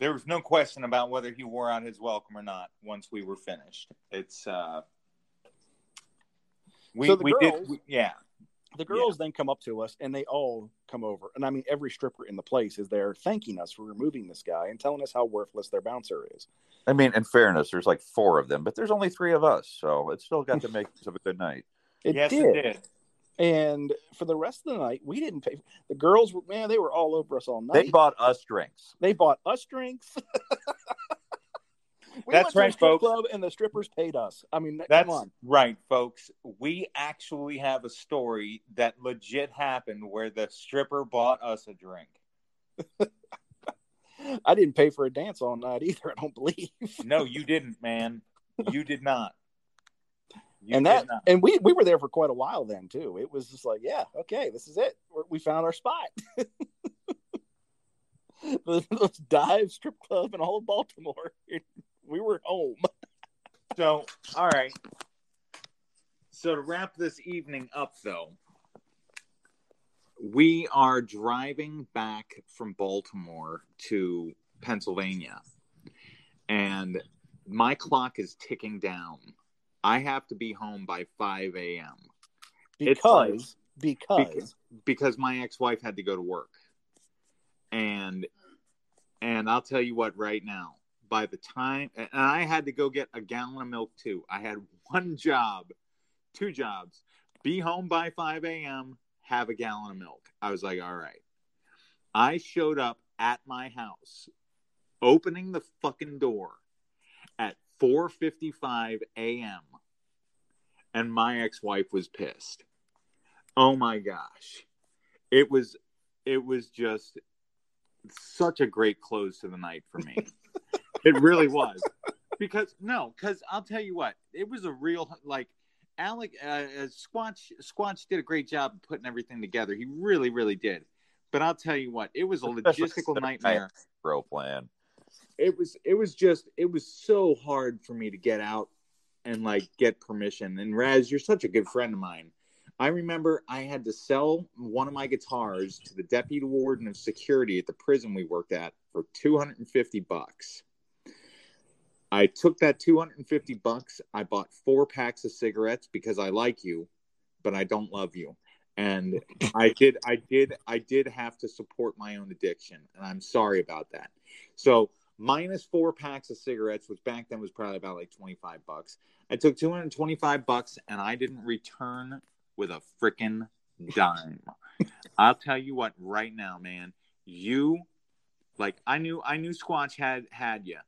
[0.00, 2.70] There was no question about whether he wore out his welcome or not.
[2.82, 4.44] Once we were finished, it's.
[4.48, 4.80] uh
[6.96, 8.10] We So we girls- did we- yeah
[8.76, 11.30] the girls then come up to us and they all come over.
[11.34, 14.42] And I mean, every stripper in the place is there thanking us for removing this
[14.42, 16.48] guy and telling us how worthless their bouncer is.
[16.86, 19.72] I mean, in fairness, there's like four of them, but there's only three of us,
[19.80, 21.64] so it still got to make us of a good night.
[22.04, 22.56] It yes did.
[22.56, 22.78] it did.
[23.38, 25.56] And for the rest of the night, we didn't pay.
[25.88, 27.74] The girls were man, they were all over us all night.
[27.74, 28.96] They bought us drinks.
[28.98, 30.16] They bought us drinks.
[32.26, 33.00] we That's went to a right, folks.
[33.00, 34.44] club, and the strippers paid us.
[34.52, 35.30] I mean, That's come on.
[35.42, 36.30] right, folks.
[36.58, 42.08] We actually have a story that legit happened where the stripper bought us a drink.
[44.44, 46.12] I didn't pay for a dance all night either.
[46.16, 46.70] I don't believe.
[47.04, 48.22] No, you didn't, man.
[48.70, 49.32] You did not.
[50.64, 51.22] You and that, not.
[51.26, 53.18] and we we were there for quite a while then too.
[53.18, 54.96] It was just like, yeah, okay, this is it.
[55.10, 56.06] We're, we found our spot.
[56.36, 56.46] the,
[58.90, 61.32] the dive strip club in all of Baltimore.
[62.06, 62.76] we were home.
[63.74, 64.04] So,
[64.36, 64.70] all right.
[66.30, 68.32] So to wrap this evening up, though,
[70.22, 75.40] we are driving back from Baltimore to Pennsylvania,
[76.50, 77.02] and
[77.46, 79.18] my clock is ticking down.
[79.82, 81.96] I have to be home by 5 a.m.
[82.78, 86.50] Because because because- because my ex-wife had to go to work.
[87.70, 88.26] And
[89.22, 90.76] and I'll tell you what right now,
[91.12, 94.24] by the time and I had to go get a gallon of milk too.
[94.30, 94.56] I had
[94.86, 95.66] one job,
[96.32, 97.02] two jobs.
[97.44, 100.30] Be home by 5 a.m., have a gallon of milk.
[100.40, 101.20] I was like, all right.
[102.14, 104.30] I showed up at my house,
[105.02, 106.52] opening the fucking door
[107.38, 109.60] at 4:55 a.m.
[110.94, 112.64] and my ex-wife was pissed.
[113.54, 114.64] Oh my gosh.
[115.30, 115.76] It was
[116.24, 117.18] it was just
[118.10, 120.16] such a great close to the night for me.
[121.16, 121.82] it really was.
[122.38, 125.48] Because no, cuz I'll tell you what, it was a real like
[125.98, 129.74] Alec uh, uh, Squatch Squatch did a great job of putting everything together.
[129.74, 130.84] He really really did.
[131.30, 133.70] But I'll tell you what, it was a logistical nightmare
[134.02, 134.68] Pro plan.
[135.38, 138.68] it was it was just it was so hard for me to get out
[139.24, 142.30] and like get permission and raz you're such a good friend of mine
[142.80, 146.96] i remember i had to sell one of my guitars to the deputy warden of
[146.96, 150.62] security at the prison we worked at for 250 bucks
[152.12, 156.86] i took that 250 bucks i bought four packs of cigarettes because i like you
[157.42, 158.36] but i don't love you
[158.76, 159.20] and
[159.54, 163.60] i did i did i did have to support my own addiction and i'm sorry
[163.60, 164.10] about that
[164.54, 164.90] so
[165.22, 168.98] minus four packs of cigarettes, which back then was probably about like 25 bucks.
[169.30, 172.20] I took 225 bucks and I didn't return
[172.56, 173.48] with a freaking
[173.94, 174.40] dime.
[175.16, 176.92] I'll tell you what, right now, man,
[177.24, 177.78] you
[178.58, 180.78] like I knew I knew Squatch had had you,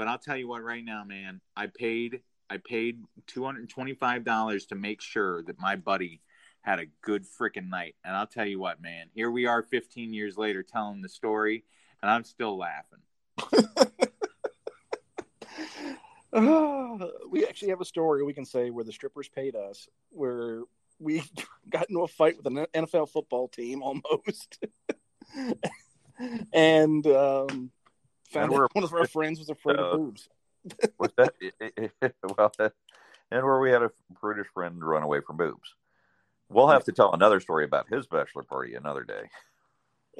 [0.00, 5.02] but I'll tell you what, right now, man, I paid I paid $225 to make
[5.02, 6.22] sure that my buddy
[6.62, 7.96] had a good freaking night.
[8.02, 11.64] And I'll tell you what, man, here we are 15 years later telling the story,
[12.00, 13.00] and I'm still laughing.
[17.30, 20.62] we actually have a story we can say where the strippers paid us, where
[20.98, 21.22] we
[21.68, 24.64] got into a fight with an NFL football team almost,
[26.54, 27.70] and um,
[28.30, 30.28] found out one of our friends was afraid uh, of boobs.
[30.96, 31.34] What's that?
[32.38, 32.72] well, that,
[33.30, 35.74] and where we had a British friend run away from boobs.
[36.48, 39.30] We'll have to tell another story about his bachelor party another day,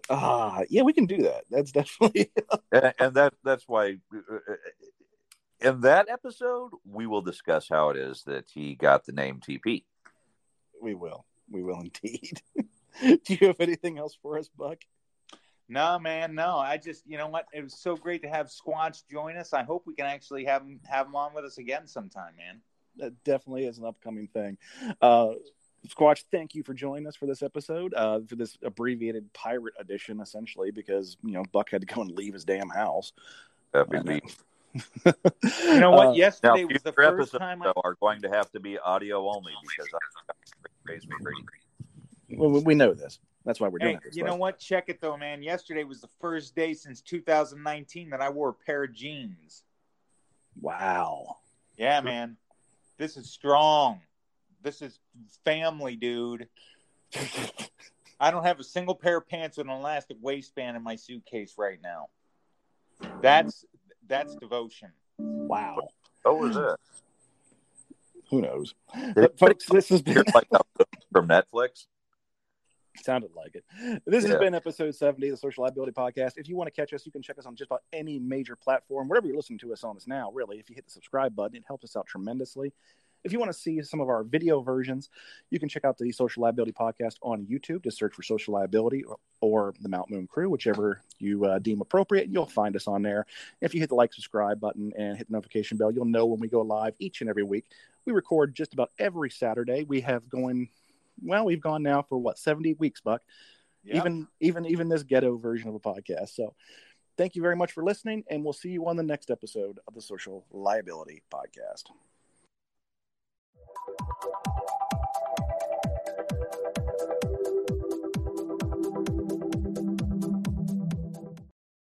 [0.09, 1.45] Ah, yeah, we can do that.
[1.51, 2.31] That's definitely
[2.73, 3.99] and, and that that's why.
[4.15, 4.55] uh,
[5.61, 9.85] In that episode, we will discuss how it is that he got the name TP.
[10.81, 11.27] we will.
[11.51, 12.41] We will indeed.
[13.03, 14.79] do you have anything else for us, Buck?
[15.71, 16.59] No, man, no.
[16.59, 17.47] I just, you know what?
[17.53, 19.53] It was so great to have Squatch join us.
[19.53, 22.61] I hope we can actually have him have him on with us again sometime, man.
[22.97, 24.59] that definitely is an upcoming thing.
[25.01, 25.35] Uh,
[25.89, 30.21] Squatch, thank you for joining us for this episode, uh, for this abbreviated pirate edition,
[30.21, 33.12] essentially, because you know Buck had to go and leave his damn house.
[33.73, 34.12] Happy I know.
[34.12, 34.37] week.
[35.05, 36.09] You know what?
[36.09, 38.51] Uh, Now, Yesterday was the future first episodes time I though, are going to have
[38.53, 41.09] to be audio only because I'm crazy
[42.31, 43.18] well, we know this.
[43.51, 44.16] That's why we're doing Hey, this.
[44.16, 44.61] you know what?
[44.61, 45.42] Check it though, man.
[45.42, 49.64] Yesterday was the first day since 2019 that I wore a pair of jeans.
[50.61, 51.38] Wow.
[51.76, 52.36] Yeah, man.
[52.96, 54.03] This is strong.
[54.62, 55.01] This is
[55.44, 56.46] family, dude.
[58.20, 61.55] I don't have a single pair of pants with an elastic waistband in my suitcase
[61.59, 62.07] right now.
[63.20, 63.64] That's
[64.07, 64.92] that's devotion.
[65.18, 65.88] Wow.
[66.22, 66.76] What was it?
[68.30, 68.76] Who knows?
[69.16, 70.61] But folks, this has been like uh,
[71.11, 71.86] from Netflix?
[73.05, 73.64] sounded like it.
[74.07, 76.32] This has been episode 70 of the Social Liability Podcast.
[76.36, 78.57] If you want to catch us, you can check us on just about any major
[78.57, 80.59] platform, wherever you're listening to us on us now, really.
[80.59, 82.72] If you hit the subscribe button, it helps us out tremendously.
[83.22, 85.11] If you want to see some of our video versions,
[85.51, 87.84] you can check out the Social Liability Podcast on YouTube.
[87.84, 91.82] Just search for Social Liability or, or the Mount Moon Crew, whichever you uh, deem
[91.82, 92.24] appropriate.
[92.24, 93.26] And you'll find us on there.
[93.61, 96.40] If you hit the like, subscribe button, and hit the notification bell, you'll know when
[96.40, 97.66] we go live each and every week.
[98.07, 99.84] We record just about every Saturday.
[99.84, 100.70] We have going
[101.23, 103.23] well, we've gone now for what seventy weeks, Buck.
[103.85, 103.97] Yep.
[103.97, 106.35] Even even even this ghetto version of a podcast.
[106.35, 106.55] So,
[107.16, 109.95] thank you very much for listening, and we'll see you on the next episode of
[109.95, 111.85] the Social Liability Podcast.